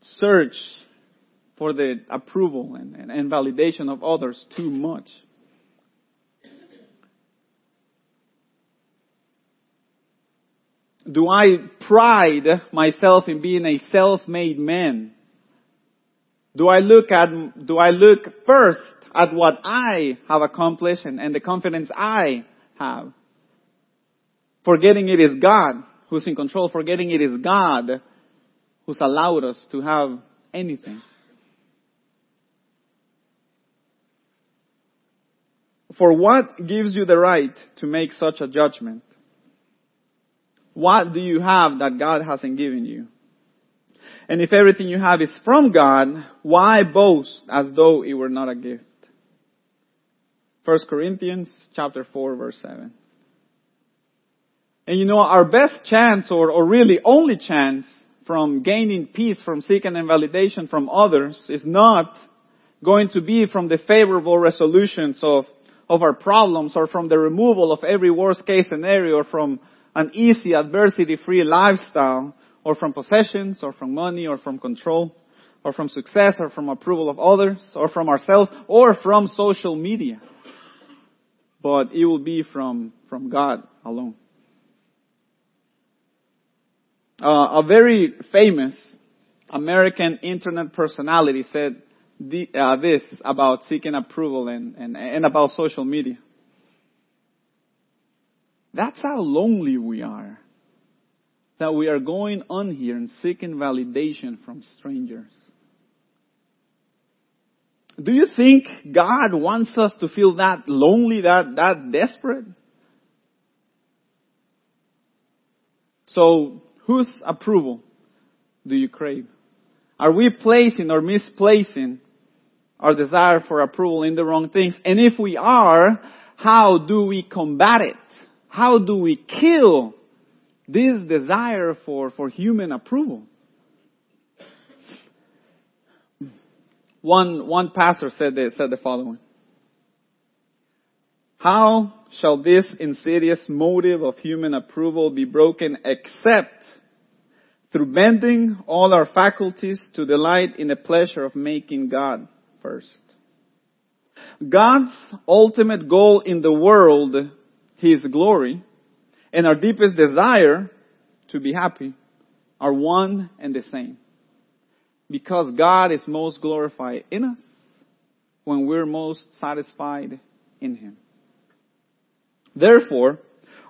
search 0.00 0.54
for 1.56 1.72
the 1.72 2.02
approval 2.10 2.74
and, 2.74 2.94
and, 2.94 3.10
and 3.10 3.30
validation 3.30 3.90
of 3.90 4.04
others 4.04 4.44
too 4.56 4.70
much? 4.70 5.08
Do 11.10 11.28
I 11.28 11.56
pride 11.86 12.62
myself 12.70 13.28
in 13.28 13.40
being 13.40 13.64
a 13.64 13.78
self-made 13.90 14.58
man? 14.58 15.12
Do 16.54 16.68
I 16.68 16.80
look 16.80 17.10
at, 17.10 17.28
do 17.66 17.78
I 17.78 17.90
look 17.90 18.44
first 18.44 18.80
at 19.14 19.32
what 19.32 19.60
I 19.64 20.18
have 20.28 20.42
accomplished 20.42 21.04
and, 21.04 21.20
and 21.20 21.34
the 21.34 21.40
confidence 21.40 21.90
I 21.94 22.44
have? 22.78 23.12
Forgetting 24.64 25.08
it 25.08 25.20
is 25.20 25.38
God 25.40 25.82
who's 26.08 26.26
in 26.26 26.34
control, 26.34 26.68
forgetting 26.68 27.10
it 27.10 27.20
is 27.20 27.40
God 27.40 28.02
who's 28.86 29.00
allowed 29.00 29.44
us 29.44 29.66
to 29.72 29.80
have 29.80 30.18
anything. 30.52 31.02
For 35.96 36.12
what 36.12 36.56
gives 36.56 36.94
you 36.94 37.04
the 37.04 37.18
right 37.18 37.54
to 37.76 37.86
make 37.86 38.12
such 38.12 38.40
a 38.40 38.46
judgment? 38.46 39.02
What 40.74 41.12
do 41.12 41.18
you 41.18 41.40
have 41.40 41.80
that 41.80 41.98
God 41.98 42.24
hasn't 42.24 42.56
given 42.56 42.86
you? 42.86 43.08
And 44.28 44.40
if 44.40 44.52
everything 44.52 44.88
you 44.88 44.98
have 44.98 45.20
is 45.20 45.32
from 45.44 45.72
God, 45.72 46.24
why 46.42 46.84
boast 46.84 47.42
as 47.50 47.66
though 47.74 48.04
it 48.04 48.12
were 48.12 48.28
not 48.28 48.48
a 48.48 48.54
gift? 48.54 48.84
1 50.68 50.80
Corinthians 50.86 51.48
chapter 51.74 52.04
4 52.12 52.36
verse 52.36 52.58
7. 52.60 52.92
And 54.86 54.98
you 54.98 55.06
know, 55.06 55.20
our 55.20 55.46
best 55.46 55.82
chance 55.84 56.30
or, 56.30 56.50
or 56.50 56.66
really 56.66 56.98
only 57.02 57.38
chance 57.38 57.86
from 58.26 58.62
gaining 58.62 59.06
peace, 59.06 59.40
from 59.42 59.62
seeking 59.62 59.92
validation 59.92 60.68
from 60.68 60.90
others 60.90 61.40
is 61.48 61.64
not 61.64 62.14
going 62.84 63.08
to 63.14 63.22
be 63.22 63.46
from 63.46 63.68
the 63.68 63.78
favorable 63.78 64.38
resolutions 64.38 65.18
of 65.22 65.46
of 65.88 66.02
our 66.02 66.12
problems 66.12 66.76
or 66.76 66.86
from 66.86 67.08
the 67.08 67.18
removal 67.18 67.72
of 67.72 67.82
every 67.82 68.10
worst 68.10 68.44
case 68.46 68.68
scenario 68.68 69.16
or 69.16 69.24
from 69.24 69.58
an 69.94 70.10
easy 70.12 70.52
adversity 70.52 71.16
free 71.16 71.44
lifestyle 71.44 72.36
or 72.62 72.74
from 72.74 72.92
possessions 72.92 73.60
or 73.62 73.72
from 73.72 73.94
money 73.94 74.26
or 74.26 74.36
from 74.36 74.58
control 74.58 75.16
or 75.64 75.72
from 75.72 75.88
success 75.88 76.34
or 76.38 76.50
from 76.50 76.68
approval 76.68 77.08
of 77.08 77.18
others 77.18 77.56
or 77.74 77.88
from 77.88 78.10
ourselves 78.10 78.50
or 78.66 78.92
from 78.92 79.28
social 79.28 79.74
media. 79.74 80.20
But 81.60 81.92
it 81.92 82.04
will 82.04 82.20
be 82.20 82.42
from, 82.42 82.92
from 83.08 83.30
God 83.30 83.64
alone. 83.84 84.14
Uh, 87.20 87.60
a 87.60 87.62
very 87.66 88.14
famous 88.30 88.74
American 89.50 90.20
internet 90.22 90.72
personality 90.72 91.44
said, 91.52 91.82
the, 92.20 92.48
uh, 92.54 92.76
this 92.76 93.02
about 93.24 93.64
seeking 93.64 93.94
approval 93.94 94.48
and, 94.48 94.76
and, 94.76 94.96
and 94.96 95.24
about 95.24 95.50
social 95.50 95.84
media. 95.84 96.18
That's 98.74 99.00
how 99.02 99.20
lonely 99.20 99.78
we 99.78 100.02
are. 100.02 100.38
That 101.58 101.74
we 101.74 101.88
are 101.88 101.98
going 101.98 102.44
on 102.48 102.74
here 102.74 102.96
and 102.96 103.10
seeking 103.20 103.54
validation 103.54 104.44
from 104.44 104.62
strangers. 104.78 105.32
Do 108.02 108.12
you 108.12 108.26
think 108.36 108.66
God 108.92 109.34
wants 109.34 109.76
us 109.76 109.92
to 110.00 110.08
feel 110.08 110.36
that 110.36 110.68
lonely, 110.68 111.22
that, 111.22 111.56
that 111.56 111.90
desperate? 111.90 112.44
So, 116.06 116.62
whose 116.86 117.10
approval 117.24 117.80
do 118.66 118.76
you 118.76 118.88
crave? 118.88 119.26
Are 119.98 120.12
we 120.12 120.30
placing 120.30 120.90
or 120.90 121.00
misplacing 121.00 121.98
our 122.78 122.94
desire 122.94 123.40
for 123.40 123.62
approval 123.62 124.04
in 124.04 124.14
the 124.14 124.24
wrong 124.24 124.48
things? 124.50 124.76
And 124.84 125.00
if 125.00 125.18
we 125.18 125.36
are, 125.36 126.00
how 126.36 126.78
do 126.78 127.02
we 127.04 127.24
combat 127.24 127.80
it? 127.80 127.96
How 128.48 128.78
do 128.78 128.96
we 128.96 129.16
kill 129.16 129.94
this 130.68 131.00
desire 131.00 131.76
for, 131.84 132.10
for 132.10 132.28
human 132.28 132.70
approval? 132.70 133.24
One, 137.08 137.46
one 137.46 137.70
pastor 137.70 138.10
said, 138.10 138.34
this, 138.34 138.54
said 138.58 138.68
the 138.68 138.76
following. 138.76 139.18
How 141.38 141.94
shall 142.20 142.42
this 142.42 142.66
insidious 142.78 143.40
motive 143.48 144.02
of 144.02 144.18
human 144.18 144.52
approval 144.52 145.08
be 145.08 145.24
broken 145.24 145.78
except 145.86 146.66
through 147.72 147.94
bending 147.94 148.58
all 148.66 148.92
our 148.92 149.06
faculties 149.06 149.82
to 149.94 150.04
delight 150.04 150.58
in 150.58 150.68
the 150.68 150.76
pleasure 150.76 151.24
of 151.24 151.34
making 151.34 151.88
God 151.88 152.28
first. 152.60 153.00
God's 154.46 154.92
ultimate 155.26 155.88
goal 155.88 156.20
in 156.20 156.42
the 156.42 156.52
world, 156.52 157.16
His 157.76 158.04
glory, 158.04 158.62
and 159.32 159.46
our 159.46 159.54
deepest 159.54 159.96
desire 159.96 160.70
to 161.28 161.40
be 161.40 161.54
happy 161.54 161.94
are 162.60 162.74
one 162.74 163.30
and 163.38 163.54
the 163.54 163.62
same. 163.62 163.96
Because 165.10 165.54
God 165.54 165.90
is 165.92 166.02
most 166.06 166.40
glorified 166.40 167.04
in 167.10 167.24
us 167.24 167.38
when 168.44 168.66
we're 168.66 168.86
most 168.86 169.24
satisfied 169.40 170.20
in 170.60 170.76
Him. 170.76 170.96
Therefore, 172.54 173.18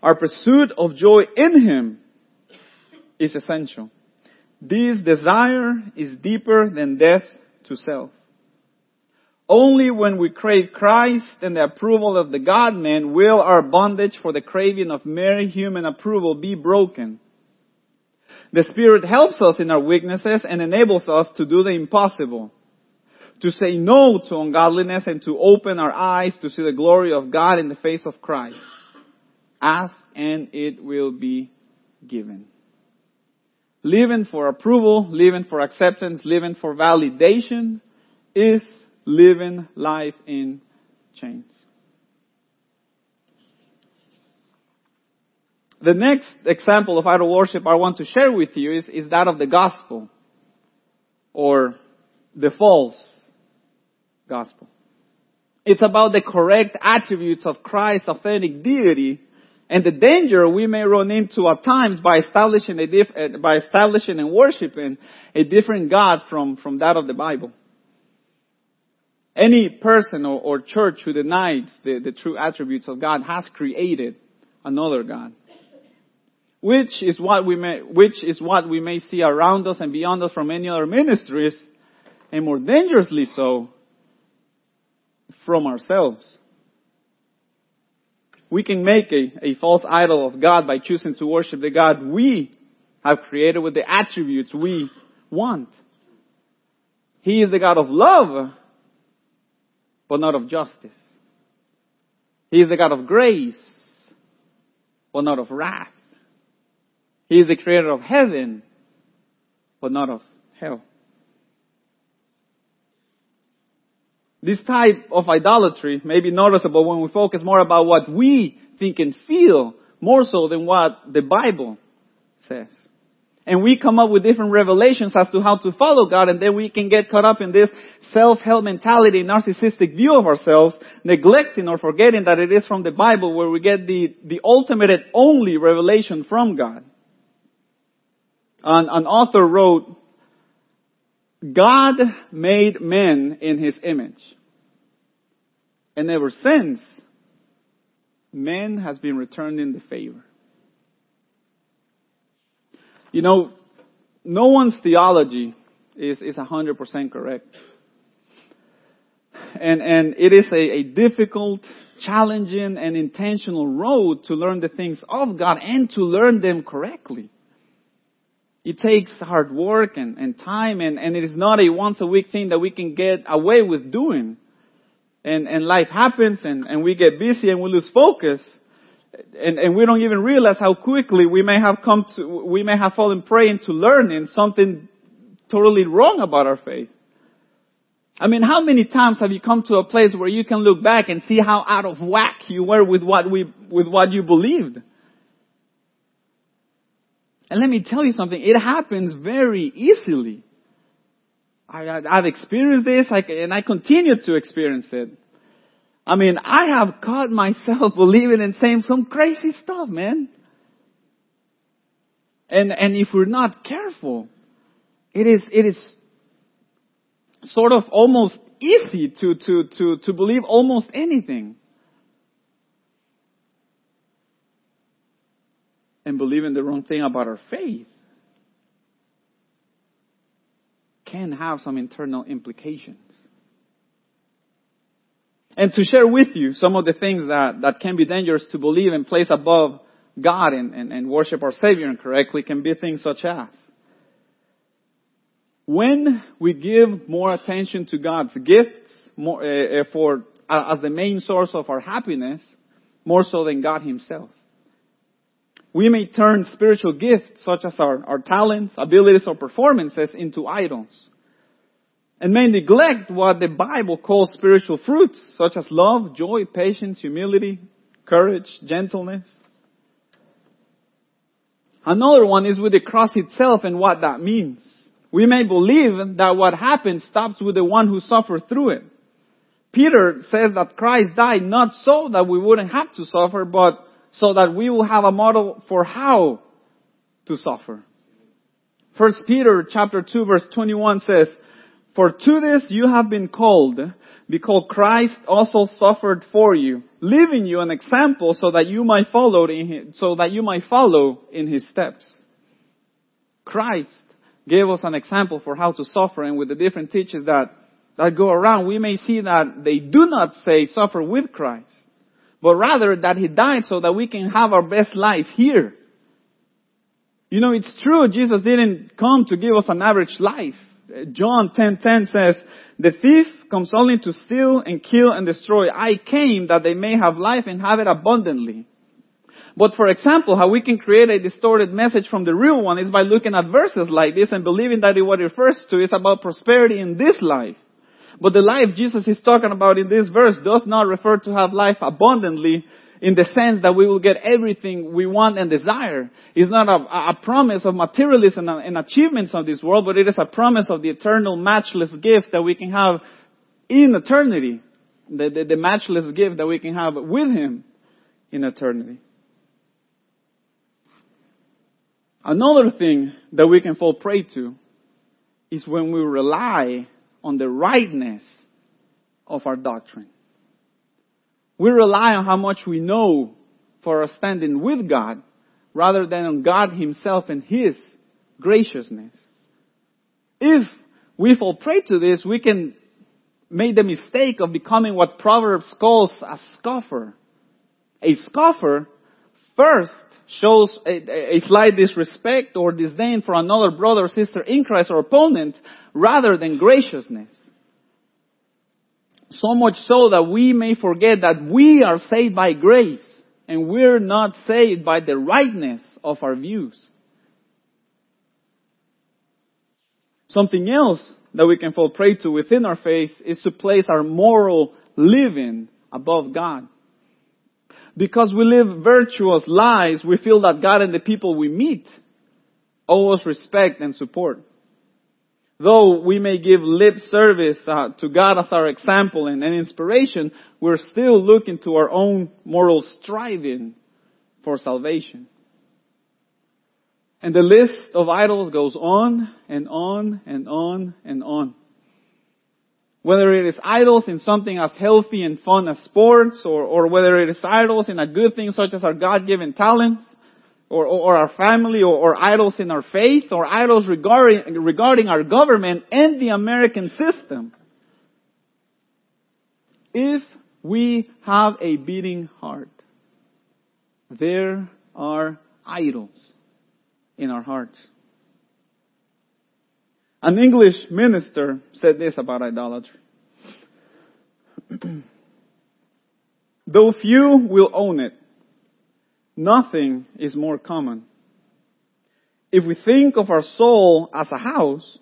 our 0.03 0.15
pursuit 0.15 0.73
of 0.77 0.97
joy 0.97 1.23
in 1.37 1.67
Him 1.67 1.99
is 3.19 3.35
essential. 3.35 3.91
This 4.61 4.99
desire 4.99 5.75
is 5.97 6.17
deeper 6.17 6.71
than 6.71 6.99
death 6.99 7.23
to 7.65 7.77
self. 7.77 8.11
Only 9.49 9.91
when 9.91 10.19
we 10.19 10.31
crave 10.31 10.73
Christ 10.75 11.35
and 11.41 11.57
the 11.57 11.65
approval 11.65 12.17
of 12.17 12.31
the 12.31 12.39
God-man 12.39 13.15
will 13.15 13.41
our 13.41 13.63
bondage 13.63 14.19
for 14.21 14.33
the 14.33 14.43
craving 14.43 14.91
of 14.91 15.07
mere 15.07 15.41
human 15.47 15.87
approval 15.87 16.35
be 16.35 16.55
broken. 16.55 17.19
The 18.53 18.65
Spirit 18.65 19.05
helps 19.05 19.41
us 19.43 19.61
in 19.61 19.71
our 19.71 19.81
weaknesses 19.81 20.45
and 20.49 20.63
enables 20.63 21.09
us 21.09 21.29
to 21.37 21.45
do 21.45 21.63
the 21.63 21.71
impossible. 21.71 22.53
To 23.43 23.51
say 23.53 23.77
no 23.77 24.21
to 24.29 24.37
ungodliness 24.37 25.07
and 25.07 25.23
to 25.23 25.39
open 25.39 25.79
our 25.79 25.93
eyes 25.93 26.37
to 26.43 26.51
see 26.51 26.63
the 26.63 26.73
glory 26.73 27.13
of 27.13 27.31
God 27.31 27.59
in 27.59 27.69
the 27.69 27.77
face 27.77 28.03
of 28.05 28.21
Christ. 28.21 28.59
Ask 29.63 29.95
and 30.17 30.49
it 30.53 30.83
will 30.83 31.13
be 31.13 31.51
given. 32.07 32.47
Living 33.83 34.25
for 34.25 34.49
approval, 34.49 35.09
living 35.09 35.45
for 35.45 35.61
acceptance, 35.61 36.23
living 36.25 36.57
for 36.57 36.75
validation 36.75 37.81
is 38.35 38.63
living 39.05 39.69
life 39.77 40.15
in 40.27 40.61
chains. 41.15 41.45
The 45.81 45.95
next 45.95 46.35
example 46.45 46.99
of 46.99 47.07
idol 47.07 47.35
worship 47.35 47.67
I 47.67 47.77
want 47.77 47.99
to 47.99 48.05
share 48.05 48.33
with 48.33 48.57
you 48.57 48.73
is, 48.73 48.89
is 48.89 49.11
that 49.11 49.29
of 49.29 49.39
the 49.39 49.47
gospel 49.47 50.09
or 51.33 51.77
the 52.35 52.51
false 52.51 53.01
gospel. 54.29 54.67
It's 55.65 55.83
about 55.83 56.13
the 56.13 56.23
correct 56.23 56.77
attributes 56.83 57.47
of 57.47 57.63
Christ's 57.63 58.09
authentic 58.09 58.63
deity 58.63 59.21
and 59.71 59.85
the 59.85 59.91
danger 59.91 60.49
we 60.49 60.67
may 60.67 60.83
run 60.83 61.11
into 61.11 61.49
at 61.49 61.63
times 61.63 62.01
by 62.01 62.19
establishing 62.19 62.79
a 62.79 62.87
diff- 62.87 63.15
eh, 63.15 63.37
by 63.41 63.57
establishing 63.57 64.19
and 64.19 64.33
worshiping 64.33 64.97
a 65.35 65.45
different 65.45 65.91
God 65.91 66.23
from, 66.31 66.57
from 66.57 66.79
that 66.79 66.97
of 66.97 67.07
the 67.07 67.15
Bible. 67.15 67.53
Any 69.37 69.69
person 69.69 70.25
or, 70.25 70.41
or 70.41 70.61
church 70.61 71.03
who 71.05 71.13
denies 71.13 71.71
the, 71.85 72.01
the 72.03 72.13
true 72.13 72.37
attributes 72.37 72.89
of 72.89 73.01
God 73.01 73.23
has 73.23 73.49
created 73.53 74.17
another 74.65 75.03
God. 75.03 75.33
Which 76.61 77.03
is 77.03 77.21
what 77.21 77.47
we 77.47 77.57
may, 77.57 77.81
which 77.81 78.25
is 78.25 78.41
what 78.41 78.69
we 78.69 78.81
may 78.81 78.99
see 78.99 79.23
around 79.23 79.67
us 79.69 79.81
and 79.81 79.93
beyond 79.93 80.23
us 80.23 80.33
from 80.33 80.49
many 80.49 80.69
other 80.69 80.87
ministries, 80.87 81.57
and 82.33 82.45
more 82.45 82.59
dangerously 82.59 83.27
so, 83.27 83.69
from 85.47 85.67
ourselves. 85.67 86.27
We 88.51 88.65
can 88.65 88.83
make 88.83 89.13
a, 89.13 89.47
a 89.47 89.55
false 89.55 89.85
idol 89.89 90.27
of 90.27 90.41
God 90.41 90.67
by 90.67 90.79
choosing 90.79 91.15
to 91.17 91.27
worship 91.27 91.61
the 91.61 91.71
God 91.71 92.03
we 92.03 92.57
have 93.05 93.19
created 93.29 93.61
with 93.61 93.75
the 93.75 93.89
attributes 93.89 94.53
we 94.53 94.91
want. 95.31 95.69
He 97.21 97.43
is 97.43 97.51
the 97.51 97.59
God 97.59 97.79
of 97.79 97.89
love, 97.89 98.53
but 100.09 100.21
not 100.21 100.35
of 100.35 100.49
justice. 100.49 100.91
He 102.51 102.63
is 102.63 102.69
the 102.69 102.77
God 102.77 102.93
of 102.93 103.07
grace, 103.07 103.61
but 105.13 105.23
not 105.23 105.39
of 105.39 105.51
wrath. 105.51 105.89
He 107.29 107.41
is 107.41 107.49
the 107.49 107.57
creator 107.57 107.91
of 107.91 108.01
heaven, 108.01 108.63
but 109.81 109.93
not 109.93 110.09
of 110.09 110.23
hell. 110.61 110.83
This 114.43 114.63
type 114.63 115.09
of 115.11 115.29
idolatry 115.29 116.01
may 116.05 116.21
be 116.21 116.31
noticeable 116.31 116.89
when 116.89 117.01
we 117.01 117.09
focus 117.09 117.43
more 117.43 117.59
about 117.59 117.87
what 117.87 118.11
we 118.11 118.59
think 118.79 118.99
and 118.99 119.15
feel 119.27 119.75
more 120.01 120.23
so 120.25 120.49
than 120.49 120.65
what 120.65 121.13
the 121.13 121.23
Bible 121.23 121.77
says 122.47 122.69
and 123.49 123.63
we 123.63 123.79
come 123.79 123.99
up 123.99 124.11
with 124.11 124.23
different 124.23 124.53
revelations 124.53 125.15
as 125.17 125.29
to 125.31 125.41
how 125.41 125.57
to 125.57 125.73
follow 125.73 126.09
God 126.09 126.29
and 126.29 126.41
then 126.41 126.55
we 126.55 126.69
can 126.69 126.91
get 126.91 127.11
caught 127.11 127.25
up 127.25 127.41
in 127.41 127.51
this 127.51 127.71
self-help 128.13 128.63
mentality, 128.63 129.25
narcissistic 129.25 129.97
view 129.97 130.15
of 130.15 130.27
ourselves, 130.27 130.79
neglecting 131.03 131.67
or 131.67 131.79
forgetting 131.79 132.25
that 132.25 132.39
it 132.39 132.53
is 132.53 132.67
from 132.67 132.83
the 132.83 132.91
Bible 132.91 133.35
where 133.35 133.49
we 133.49 133.61
get 133.61 133.87
the, 133.87 134.15
the 134.23 134.41
ultimate 134.45 134.91
and 134.91 135.05
only 135.15 135.57
revelation 135.57 136.25
from 136.29 136.57
God. 136.57 136.85
An, 138.69 138.89
an 138.91 139.07
author 139.07 139.47
wrote, 139.47 139.97
God 141.53 141.95
made 142.31 142.81
men 142.81 143.39
in 143.41 143.59
his 143.63 143.79
image. 143.83 144.21
And 145.97 146.11
ever 146.11 146.31
since, 146.31 146.81
man 148.31 148.77
has 148.79 148.99
been 148.99 149.17
returning 149.17 149.73
the 149.73 149.81
favor. 149.81 150.23
You 153.11 153.23
know, 153.23 153.53
no 154.23 154.49
one's 154.49 154.79
theology 154.83 155.55
is, 155.97 156.21
is 156.21 156.37
100% 156.37 157.11
correct. 157.11 157.47
And, 159.59 159.81
and 159.81 160.15
it 160.19 160.35
is 160.35 160.47
a, 160.53 160.57
a 160.57 160.83
difficult, 160.83 161.63
challenging, 162.01 162.77
and 162.77 162.97
intentional 162.97 163.67
road 163.67 164.25
to 164.25 164.35
learn 164.35 164.61
the 164.61 164.69
things 164.69 165.03
of 165.09 165.39
God 165.39 165.57
and 165.63 165.89
to 165.93 166.03
learn 166.03 166.43
them 166.43 166.63
correctly. 166.63 167.31
It 168.69 168.81
takes 168.81 169.19
hard 169.19 169.51
work 169.51 169.97
and, 169.97 170.19
and 170.19 170.39
time 170.39 170.83
and, 170.83 170.99
and 170.99 171.17
it 171.17 171.25
is 171.25 171.35
not 171.35 171.59
a 171.59 171.71
once 171.71 172.03
a 172.03 172.07
week 172.07 172.27
thing 172.31 172.51
that 172.51 172.59
we 172.59 172.71
can 172.71 172.95
get 172.95 173.21
away 173.27 173.63
with 173.63 173.91
doing. 173.91 174.37
And, 175.25 175.49
and 175.49 175.65
life 175.65 175.89
happens 175.89 176.41
and, 176.45 176.67
and 176.67 176.83
we 176.83 176.95
get 176.95 177.19
busy 177.19 177.49
and 177.49 177.63
we 177.63 177.71
lose 177.71 177.91
focus 177.95 178.45
and, 179.35 179.59
and 179.59 179.75
we 179.75 179.87
don't 179.87 180.03
even 180.03 180.23
realize 180.23 180.59
how 180.61 180.75
quickly 180.75 181.25
we 181.25 181.41
may 181.41 181.59
have 181.59 181.79
come 181.83 182.05
to, 182.17 182.45
we 182.45 182.63
may 182.63 182.77
have 182.77 182.93
fallen 182.93 183.23
prey 183.23 183.49
into 183.49 183.73
learning 183.73 184.29
something 184.33 184.87
totally 185.51 185.87
wrong 185.87 186.21
about 186.21 186.47
our 186.47 186.59
faith. 186.59 186.91
I 188.21 188.27
mean, 188.27 188.43
how 188.43 188.61
many 188.61 188.85
times 188.85 189.19
have 189.21 189.33
you 189.33 189.41
come 189.41 189.63
to 189.69 189.77
a 189.77 189.85
place 189.85 190.15
where 190.15 190.29
you 190.29 190.45
can 190.45 190.59
look 190.59 190.83
back 190.83 191.09
and 191.09 191.23
see 191.23 191.39
how 191.43 191.65
out 191.67 191.87
of 191.87 192.03
whack 192.03 192.41
you 192.49 192.65
were 192.65 192.85
with 192.85 193.03
what 193.03 193.31
we, 193.31 193.51
with 193.71 193.89
what 193.89 194.13
you 194.13 194.23
believed? 194.23 194.83
And 197.51 197.61
let 197.61 197.71
me 197.71 197.85
tell 197.87 198.05
you 198.05 198.13
something, 198.13 198.41
it 198.41 198.59
happens 198.59 199.15
very 199.15 199.73
easily. 199.75 200.43
I, 201.69 202.01
have 202.11 202.25
experienced 202.25 202.87
this 202.87 203.07
I, 203.11 203.19
and 203.31 203.53
I 203.53 203.61
continue 203.63 204.15
to 204.25 204.35
experience 204.35 204.87
it. 204.93 205.11
I 206.07 206.17
mean, 206.17 206.39
I 206.39 206.79
have 206.79 207.01
caught 207.03 207.31
myself 207.31 207.95
believing 207.97 208.41
and 208.41 208.55
saying 208.57 208.83
some 208.83 209.05
crazy 209.05 209.53
stuff, 209.53 209.89
man. 209.89 210.29
And, 212.51 212.73
and 212.73 212.97
if 212.97 213.09
we're 213.13 213.27
not 213.27 213.63
careful, 213.63 214.29
it 215.13 215.27
is, 215.27 215.43
it 215.53 215.67
is 215.67 215.79
sort 217.43 217.73
of 217.73 217.85
almost 217.91 218.39
easy 218.61 219.13
to, 219.21 219.35
to, 219.35 219.65
to, 219.77 219.97
to 220.05 220.13
believe 220.15 220.43
almost 220.45 220.89
anything. 220.95 221.57
And 226.09 226.17
believing 226.17 226.55
the 226.55 226.65
wrong 226.65 226.85
thing 226.85 227.03
about 227.03 227.27
our 227.27 227.39
faith 227.51 227.87
can 231.05 231.33
have 231.33 231.61
some 231.61 231.77
internal 231.77 232.25
implications 232.25 232.97
and 235.59 235.73
to 235.73 235.83
share 235.83 236.07
with 236.07 236.29
you 236.35 236.55
some 236.55 236.77
of 236.77 236.85
the 236.85 236.93
things 236.93 237.27
that, 237.27 237.61
that 237.63 237.81
can 237.81 237.97
be 237.97 238.07
dangerous 238.07 238.47
to 238.53 238.59
believe 238.59 238.93
and 238.93 239.07
place 239.07 239.27
above 239.29 239.81
God 240.19 240.53
and, 240.53 240.73
and, 240.73 240.93
and 240.93 241.11
worship 241.11 241.43
our 241.43 241.53
Savior 241.53 241.91
incorrectly 241.91 242.43
can 242.43 242.63
be 242.63 242.73
things 242.75 243.03
such 243.03 243.25
as 243.25 243.49
when 245.67 246.23
we 246.39 246.55
give 246.55 247.09
more 247.09 247.35
attention 247.35 247.87
to 247.87 247.99
God's 247.99 248.35
gifts 248.35 248.93
more, 249.17 249.43
uh, 249.43 249.85
for 249.93 250.25
uh, 250.49 250.75
as 250.75 250.81
the 250.81 250.91
main 250.91 251.21
source 251.21 251.51
of 251.53 251.69
our 251.69 251.81
happiness, 251.81 252.41
more 253.05 253.25
so 253.25 253.45
than 253.45 253.61
God 253.61 253.83
Himself. 253.83 254.31
We 255.73 255.89
may 255.89 256.07
turn 256.07 256.45
spiritual 256.53 256.95
gifts 256.95 257.45
such 257.45 257.65
as 257.65 257.79
our, 257.79 258.05
our 258.07 258.19
talents, 258.19 258.75
abilities, 258.79 259.27
or 259.27 259.35
performances 259.35 260.15
into 260.15 260.47
idols 260.47 260.89
and 262.21 262.33
may 262.33 262.49
neglect 262.49 263.11
what 263.11 263.39
the 263.39 263.47
Bible 263.47 263.97
calls 263.97 264.33
spiritual 264.33 264.79
fruits, 264.85 265.21
such 265.37 265.57
as 265.57 265.69
love, 265.71 266.17
joy, 266.17 266.45
patience, 266.45 267.01
humility, 267.01 267.61
courage, 268.07 268.49
gentleness. 268.65 269.27
Another 271.87 272.27
one 272.27 272.45
is 272.45 272.59
with 272.59 272.73
the 272.73 272.81
cross 272.81 273.11
itself 273.15 273.63
and 273.65 273.79
what 273.79 274.01
that 274.01 274.21
means. 274.21 274.61
We 275.11 275.27
may 275.27 275.45
believe 275.45 276.17
that 276.17 276.37
what 276.37 276.55
happens 276.55 277.05
stops 277.05 277.41
with 277.41 277.55
the 277.55 277.65
one 277.65 277.89
who 277.89 278.01
suffered 278.01 278.49
through 278.49 278.71
it. 278.71 278.83
Peter 279.73 280.19
says 280.23 280.53
that 280.55 280.77
Christ 280.77 281.15
died 281.15 281.43
not 281.43 281.73
so 281.83 282.11
that 282.13 282.27
we 282.27 282.39
wouldn't 282.39 282.73
have 282.73 282.93
to 282.95 283.05
suffer, 283.05 283.45
but 283.45 283.79
so 284.19 284.35
that 284.35 284.55
we 284.55 284.69
will 284.69 284.85
have 284.85 285.05
a 285.05 285.13
model 285.13 285.63
for 285.69 285.85
how 285.85 286.41
to 287.27 287.37
suffer. 287.37 287.85
First 288.97 289.23
Peter 289.27 289.67
chapter 289.69 290.03
2 290.03 290.25
verse 290.25 290.47
21 290.55 291.01
says, 291.01 291.29
for 291.95 292.13
to 292.13 292.41
this 292.41 292.67
you 292.69 292.87
have 292.87 293.11
been 293.11 293.29
called, 293.29 293.81
because 294.29 294.65
Christ 294.69 295.19
also 295.27 295.67
suffered 295.79 296.25
for 296.31 296.55
you, 296.55 296.83
leaving 297.01 297.47
you 297.47 297.61
an 297.61 297.71
example 297.71 298.35
so 298.35 298.51
that 298.51 298.67
you 298.67 298.85
might 298.85 299.09
follow 299.11 299.47
in 299.47 299.69
his, 299.69 299.99
so 299.99 300.17
that 300.17 300.31
you 300.33 300.43
might 300.43 300.65
follow 300.69 301.21
in 301.33 301.47
his 301.47 301.69
steps. 301.69 302.05
Christ 303.45 303.91
gave 304.47 304.69
us 304.69 304.81
an 304.83 304.95
example 304.95 305.41
for 305.43 305.57
how 305.57 305.73
to 305.73 305.85
suffer, 305.85 306.23
and 306.23 306.37
with 306.37 306.49
the 306.49 306.55
different 306.55 306.93
teachers 306.93 307.25
that 307.27 307.51
that 307.97 308.17
go 308.17 308.31
around, 308.31 308.67
we 308.67 308.79
may 308.79 308.97
see 308.97 309.21
that 309.21 309.65
they 309.65 309.79
do 309.79 310.07
not 310.07 310.35
say 310.45 310.67
suffer 310.67 311.03
with 311.03 311.33
Christ, 311.33 311.67
but 312.41 312.57
rather 312.57 312.97
that 312.97 313.17
he 313.17 313.29
died 313.29 313.65
so 313.65 313.81
that 313.81 313.93
we 313.93 314.07
can 314.07 314.31
have 314.31 314.53
our 314.53 314.63
best 314.63 314.95
life 314.95 315.27
here. 315.35 315.75
You 317.31 317.41
know, 317.41 317.53
it's 317.53 317.75
true, 317.83 318.09
Jesus 318.09 318.41
didn't 318.41 318.97
come 318.97 319.27
to 319.27 319.37
give 319.37 319.55
us 319.55 319.69
an 319.69 319.83
average 319.83 320.17
life. 320.19 320.55
John 321.13 321.51
10:10 321.51 322.07
says, 322.07 322.37
"The 322.79 322.93
thief 322.93 323.27
comes 323.51 323.73
only 323.75 323.99
to 323.99 324.13
steal 324.13 324.61
and 324.61 324.83
kill 324.83 325.13
and 325.13 325.27
destroy. 325.27 325.69
I 325.69 325.97
came 325.97 326.47
that 326.47 326.63
they 326.63 326.75
may 326.75 326.97
have 326.97 327.19
life 327.19 327.47
and 327.47 327.61
have 327.61 327.81
it 327.81 327.87
abundantly." 327.87 328.67
But 329.57 329.75
for 329.75 329.89
example, 329.89 330.37
how 330.37 330.49
we 330.49 330.63
can 330.63 330.79
create 330.79 331.11
a 331.11 331.19
distorted 331.19 331.73
message 331.73 332.09
from 332.09 332.25
the 332.25 332.35
real 332.35 332.63
one 332.63 332.79
is 332.79 332.91
by 332.91 333.03
looking 333.03 333.35
at 333.35 333.47
verses 333.47 333.91
like 333.91 334.15
this 334.15 334.33
and 334.33 334.45
believing 334.45 334.81
that 334.81 334.97
what 335.05 335.21
it 335.21 335.25
refers 335.25 335.67
to 335.67 335.81
is 335.81 335.93
about 335.93 336.23
prosperity 336.23 336.79
in 336.79 336.97
this 336.97 337.21
life. 337.21 337.57
But 338.21 338.33
the 338.33 338.43
life 338.43 338.75
Jesus 338.77 339.07
is 339.07 339.21
talking 339.25 339.53
about 339.53 339.79
in 339.79 339.89
this 339.89 340.09
verse 340.09 340.37
does 340.45 340.65
not 340.67 340.87
refer 340.87 341.19
to 341.19 341.35
have 341.35 341.53
life 341.53 341.77
abundantly, 341.81 342.65
in 343.01 343.15
the 343.15 343.25
sense 343.25 343.63
that 343.63 343.75
we 343.77 343.87
will 343.87 344.01
get 344.01 344.17
everything 344.25 344.93
we 344.93 345.07
want 345.07 345.39
and 345.39 345.49
desire. 345.49 346.11
It's 346.35 346.51
not 346.51 346.69
a, 346.69 347.11
a 347.11 347.19
promise 347.23 347.65
of 347.65 347.75
materialism 347.75 348.49
and, 348.49 348.65
and 348.65 348.79
achievements 348.79 349.35
of 349.35 349.47
this 349.47 349.63
world, 349.63 349.85
but 349.85 349.97
it 349.97 350.09
is 350.09 350.19
a 350.19 350.25
promise 350.25 350.67
of 350.69 350.83
the 350.83 350.91
eternal 350.91 351.37
matchless 351.37 351.95
gift 351.95 352.33
that 352.33 352.43
we 352.43 352.55
can 352.55 352.73
have 352.73 353.01
in 353.69 353.95
eternity. 353.95 354.61
The, 355.09 355.31
the, 355.31 355.45
the 355.45 355.57
matchless 355.57 356.13
gift 356.13 356.39
that 356.39 356.47
we 356.47 356.59
can 356.59 356.75
have 356.75 356.95
with 356.95 357.31
Him 357.31 357.65
in 358.33 358.45
eternity. 358.45 358.99
Another 362.25 362.71
thing 362.71 363.13
that 363.33 363.47
we 363.47 363.61
can 363.61 363.75
fall 363.75 363.95
prey 363.95 364.25
to 364.35 364.55
is 365.51 365.67
when 365.67 365.93
we 365.93 366.01
rely 366.01 366.89
on 367.29 367.37
the 367.37 367.47
rightness 367.49 368.23
of 369.27 369.47
our 369.47 369.55
doctrine. 369.55 370.07
We 371.59 371.69
rely 371.69 372.15
on 372.15 372.25
how 372.25 372.37
much 372.37 372.61
we 372.67 372.81
know 372.81 373.35
for 373.85 374.01
our 374.01 374.09
standing 374.17 374.63
with 374.63 374.89
God 374.89 375.23
rather 375.75 376.07
than 376.07 376.25
on 376.25 376.43
God 376.43 376.73
Himself 376.73 377.29
and 377.29 377.43
His 377.45 377.77
graciousness. 378.41 379.15
If 380.41 380.69
we 381.19 381.37
fall 381.37 381.55
prey 381.55 381.83
to 381.83 381.99
this, 381.99 382.25
we 382.25 382.41
can 382.41 382.75
make 383.51 383.75
the 383.75 383.83
mistake 383.83 384.41
of 384.41 384.51
becoming 384.51 384.95
what 384.95 385.19
Proverbs 385.19 385.75
calls 385.79 386.11
a 386.23 386.39
scoffer. 386.55 387.13
A 388.01 388.15
scoffer 388.15 388.89
first 389.59 389.93
shows 390.29 390.79
a, 390.87 391.37
a, 391.37 391.41
slight 391.41 391.77
disrespect 391.77 392.57
or 392.57 392.71
disdain 392.73 393.23
for 393.23 393.35
another 393.35 393.77
brother 393.77 394.03
or 394.05 394.09
sister 394.09 394.41
in 394.41 394.63
Christ 394.63 394.91
or 394.91 395.01
opponent 395.01 395.57
rather 395.93 396.37
than 396.37 396.59
graciousness. 396.59 397.35
So 399.31 399.55
much 399.55 399.77
so 399.85 400.11
that 400.11 400.23
we 400.25 400.53
may 400.53 400.75
forget 400.75 401.23
that 401.23 401.43
we 401.43 401.83
are 401.83 401.99
saved 402.09 402.35
by 402.35 402.53
grace 402.53 403.05
and 403.47 403.69
we're 403.69 403.99
not 403.99 404.37
saved 404.47 404.85
by 404.85 405.01
the 405.01 405.17
rightness 405.17 405.83
of 406.05 406.19
our 406.23 406.37
views. 406.37 406.79
Something 410.29 410.69
else 410.69 411.03
that 411.35 411.47
we 411.47 411.57
can 411.57 411.73
fall 411.73 411.91
prey 411.91 412.15
to 412.17 412.31
within 412.31 412.67
our 412.67 412.77
faith 412.77 413.11
is 413.25 413.41
to 413.43 413.51
place 413.51 413.87
our 413.89 414.03
moral 414.03 414.75
living 414.97 415.69
above 415.91 416.35
God. 416.35 416.69
Because 417.99 418.33
we 418.33 418.45
live 418.45 418.85
virtuous 418.85 419.43
lives, 419.49 420.05
we 420.05 420.19
feel 420.19 420.43
that 420.43 420.63
God 420.63 420.83
and 420.83 420.95
the 420.95 421.01
people 421.01 421.35
we 421.35 421.49
meet 421.49 421.87
owe 422.89 423.11
us 423.11 423.27
respect 423.27 423.81
and 423.81 423.93
support. 423.93 424.41
Though 425.59 426.01
we 426.01 426.21
may 426.21 426.39
give 426.39 426.61
lip 426.63 426.95
service 427.09 427.61
uh, 427.67 427.89
to 427.99 428.09
God 428.09 428.39
as 428.39 428.53
our 428.53 428.69
example 428.69 429.27
and, 429.27 429.43
and 429.43 429.53
inspiration, 429.53 430.31
we're 430.61 430.77
still 430.77 431.21
looking 431.21 431.59
to 431.65 431.75
our 431.75 431.91
own 431.91 432.31
moral 432.45 432.87
striving 433.03 433.75
for 434.45 434.59
salvation. 434.59 435.27
And 437.21 437.35
the 437.35 437.41
list 437.41 437.97
of 437.97 438.09
idols 438.09 438.53
goes 438.53 438.77
on 438.77 439.35
and 439.49 439.67
on 439.69 440.21
and 440.25 440.49
on 440.49 440.95
and 441.05 441.25
on. 441.25 441.55
Whether 443.09 443.33
it 443.33 443.47
is 443.47 443.59
idols 443.65 444.07
in 444.07 444.19
something 444.19 444.59
as 444.59 444.71
healthy 444.79 445.23
and 445.23 445.41
fun 445.41 445.67
as 445.67 445.79
sports, 445.79 446.43
or, 446.45 446.63
or 446.65 446.89
whether 446.89 447.19
it 447.19 447.31
is 447.31 447.41
idols 447.43 447.89
in 447.89 447.99
a 447.99 448.07
good 448.07 448.37
thing 448.37 448.51
such 448.51 448.75
as 448.75 448.85
our 448.85 448.93
God-given 448.93 449.55
talents, 449.55 450.05
or, 450.69 450.85
or, 450.85 451.17
our 451.17 451.31
family, 451.31 451.83
or, 451.83 451.97
or, 451.97 452.23
idols 452.23 452.57
in 452.61 452.71
our 452.71 452.83
faith, 452.93 453.33
or 453.33 453.47
idols 453.47 453.89
regarding, 453.89 454.53
regarding 454.63 455.09
our 455.09 455.23
government 455.23 455.85
and 455.91 456.21
the 456.21 456.29
American 456.29 456.91
system. 456.91 457.55
If 459.95 460.21
we 460.63 461.09
have 461.23 461.55
a 461.63 461.79
beating 461.79 462.29
heart, 462.43 462.69
there 464.11 464.69
are 464.95 465.39
idols 465.65 466.11
in 467.17 467.31
our 467.31 467.43
hearts. 467.43 467.79
An 470.23 470.39
English 470.39 470.75
minister 470.91 471.61
said 471.75 471.99
this 471.99 472.15
about 472.19 472.43
idolatry. 472.43 472.99
Though 476.67 476.93
few 476.93 477.47
will 477.49 477.71
own 477.73 478.01
it, 478.01 478.15
nothing 479.37 480.07
is 480.19 480.35
more 480.37 480.59
common. 480.59 481.05
If 482.51 482.65
we 482.65 482.75
think 482.75 483.17
of 483.17 483.31
our 483.31 483.43
soul 483.43 484.11
as 484.13 484.29
a 484.33 484.39
house, 484.39 484.99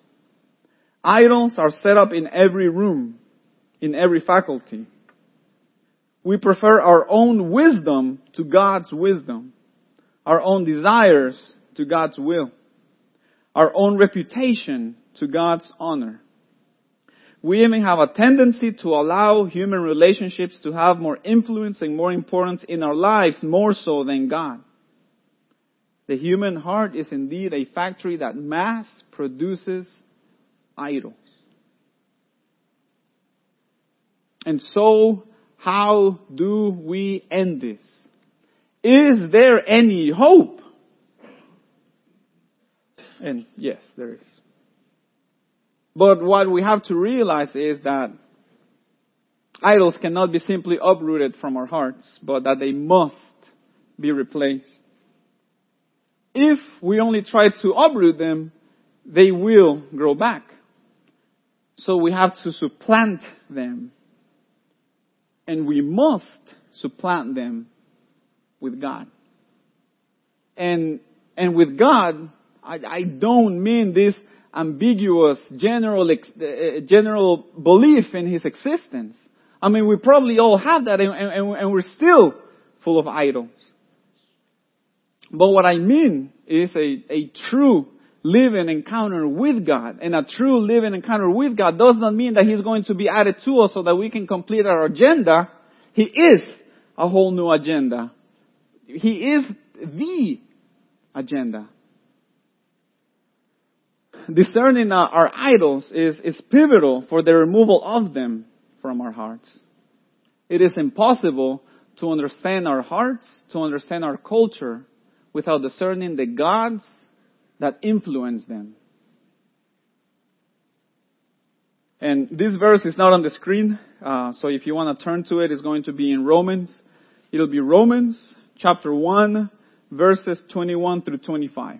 idols 1.03 1.53
are 1.57 1.71
set 1.71 1.97
up 1.97 2.13
in 2.13 2.27
every 2.27 2.69
room, 2.69 3.19
in 3.81 3.95
every 3.95 4.19
faculty. 4.19 4.85
We 6.23 6.37
prefer 6.37 6.79
our 6.79 7.07
own 7.09 7.51
wisdom 7.51 8.21
to 8.35 8.43
God's 8.43 8.91
wisdom, 8.91 9.53
our 10.25 10.41
own 10.41 10.65
desires 10.65 11.41
to 11.75 11.85
God's 11.85 12.17
will, 12.17 12.51
our 13.57 13.71
own 13.73 13.97
reputation 13.97 14.95
to 15.15 15.25
God's 15.25 15.73
honor. 15.79 16.21
We 17.41 17.63
even 17.63 17.81
have 17.81 17.97
a 17.97 18.05
tendency 18.05 18.71
to 18.83 18.89
allow 18.89 19.45
human 19.45 19.81
relationships 19.81 20.61
to 20.61 20.73
have 20.73 20.99
more 20.99 21.17
influence 21.23 21.81
and 21.81 21.97
more 21.97 22.11
importance 22.11 22.63
in 22.69 22.83
our 22.83 22.93
lives 22.93 23.41
more 23.41 23.73
so 23.73 24.03
than 24.03 24.29
God. 24.29 24.59
The 26.05 26.17
human 26.17 26.55
heart 26.55 26.95
is 26.95 27.11
indeed 27.11 27.51
a 27.51 27.65
factory 27.65 28.17
that 28.17 28.35
mass 28.35 28.85
produces 29.11 29.89
idols. 30.77 31.15
And 34.45 34.61
so, 34.61 35.23
how 35.57 36.19
do 36.33 36.69
we 36.69 37.25
end 37.31 37.61
this? 37.61 37.81
Is 38.83 39.31
there 39.31 39.67
any 39.67 40.11
hope? 40.11 40.61
And 43.21 43.45
yes, 43.55 43.77
there 43.95 44.13
is. 44.13 44.25
But 45.95 46.21
what 46.21 46.49
we 46.49 46.61
have 46.61 46.83
to 46.83 46.95
realize 46.95 47.55
is 47.55 47.81
that 47.83 48.11
idols 49.63 49.97
cannot 49.99 50.31
be 50.31 50.39
simply 50.39 50.77
uprooted 50.81 51.35
from 51.41 51.57
our 51.57 51.65
hearts, 51.65 52.19
but 52.21 52.43
that 52.43 52.57
they 52.59 52.71
must 52.71 53.15
be 53.99 54.11
replaced. 54.11 54.69
If 56.35 56.59
we 56.81 56.99
only 56.99 57.23
try 57.23 57.47
to 57.63 57.71
uproot 57.71 58.19
them, 58.19 58.51
they 59.05 59.31
will 59.31 59.81
grow 59.95 60.13
back. 60.13 60.43
So 61.77 61.97
we 61.97 62.11
have 62.11 62.35
to 62.43 62.51
supplant 62.51 63.21
them. 63.49 63.91
And 65.47 65.65
we 65.65 65.81
must 65.81 66.25
supplant 66.73 67.33
them 67.33 67.67
with 68.59 68.79
God. 68.79 69.07
And, 70.55 70.99
and 71.35 71.55
with 71.55 71.77
God, 71.77 72.31
I, 72.67 72.79
I 72.87 73.03
don't 73.03 73.63
mean 73.63 73.93
this 73.93 74.15
ambiguous 74.53 75.39
general, 75.55 76.09
uh, 76.09 76.79
general 76.85 77.45
belief 77.61 78.13
in 78.13 78.31
his 78.31 78.43
existence. 78.43 79.15
I 79.61 79.69
mean, 79.69 79.87
we 79.87 79.97
probably 79.97 80.39
all 80.39 80.57
have 80.57 80.85
that 80.85 80.99
and, 80.99 81.11
and, 81.11 81.55
and 81.55 81.71
we're 81.71 81.81
still 81.95 82.35
full 82.83 82.99
of 82.99 83.07
idols. 83.07 83.49
But 85.31 85.49
what 85.49 85.65
I 85.65 85.75
mean 85.75 86.31
is 86.45 86.75
a, 86.75 87.03
a 87.09 87.31
true 87.49 87.87
living 88.23 88.69
encounter 88.69 89.27
with 89.27 89.65
God. 89.65 89.99
And 90.01 90.15
a 90.15 90.23
true 90.23 90.59
living 90.59 90.93
encounter 90.93 91.29
with 91.29 91.57
God 91.57 91.77
does 91.77 91.95
not 91.97 92.13
mean 92.13 92.35
that 92.35 92.45
He's 92.45 92.61
going 92.61 92.83
to 92.85 92.93
be 92.93 93.09
added 93.09 93.37
to 93.45 93.61
us 93.61 93.73
so 93.73 93.83
that 93.83 93.95
we 93.95 94.09
can 94.09 94.27
complete 94.27 94.65
our 94.65 94.85
agenda. 94.85 95.49
He 95.93 96.03
is 96.03 96.41
a 96.97 97.07
whole 97.07 97.31
new 97.31 97.49
agenda. 97.51 98.11
He 98.85 99.33
is 99.33 99.45
the 99.75 100.39
agenda 101.13 101.69
discerning 104.33 104.91
our 104.91 105.31
idols 105.33 105.91
is, 105.93 106.19
is 106.23 106.41
pivotal 106.51 107.05
for 107.09 107.21
the 107.21 107.33
removal 107.33 107.81
of 107.83 108.13
them 108.13 108.45
from 108.81 109.01
our 109.01 109.11
hearts. 109.11 109.47
It 110.49 110.61
is 110.61 110.73
impossible 110.77 111.61
to 111.99 112.11
understand 112.11 112.67
our 112.67 112.81
hearts, 112.81 113.27
to 113.51 113.59
understand 113.59 114.03
our 114.05 114.17
culture, 114.17 114.85
without 115.33 115.61
discerning 115.61 116.15
the 116.15 116.25
gods 116.25 116.83
that 117.59 117.79
influence 117.81 118.45
them. 118.45 118.75
And 121.99 122.29
this 122.29 122.53
verse 122.55 122.85
is 122.85 122.97
not 122.97 123.13
on 123.13 123.23
the 123.23 123.31
screen, 123.31 123.79
uh, 124.05 124.31
so 124.33 124.49
if 124.49 124.67
you 124.67 124.75
want 124.75 124.97
to 124.97 125.03
turn 125.03 125.23
to 125.25 125.39
it, 125.39 125.51
it's 125.51 125.61
going 125.61 125.83
to 125.83 125.93
be 125.93 126.11
in 126.11 126.25
Romans. 126.25 126.71
It'll 127.31 127.47
be 127.47 127.59
Romans 127.59 128.35
chapter 128.57 128.93
1, 128.93 129.49
verses 129.91 130.41
21 130.51 131.01
through 131.01 131.17
25. 131.17 131.79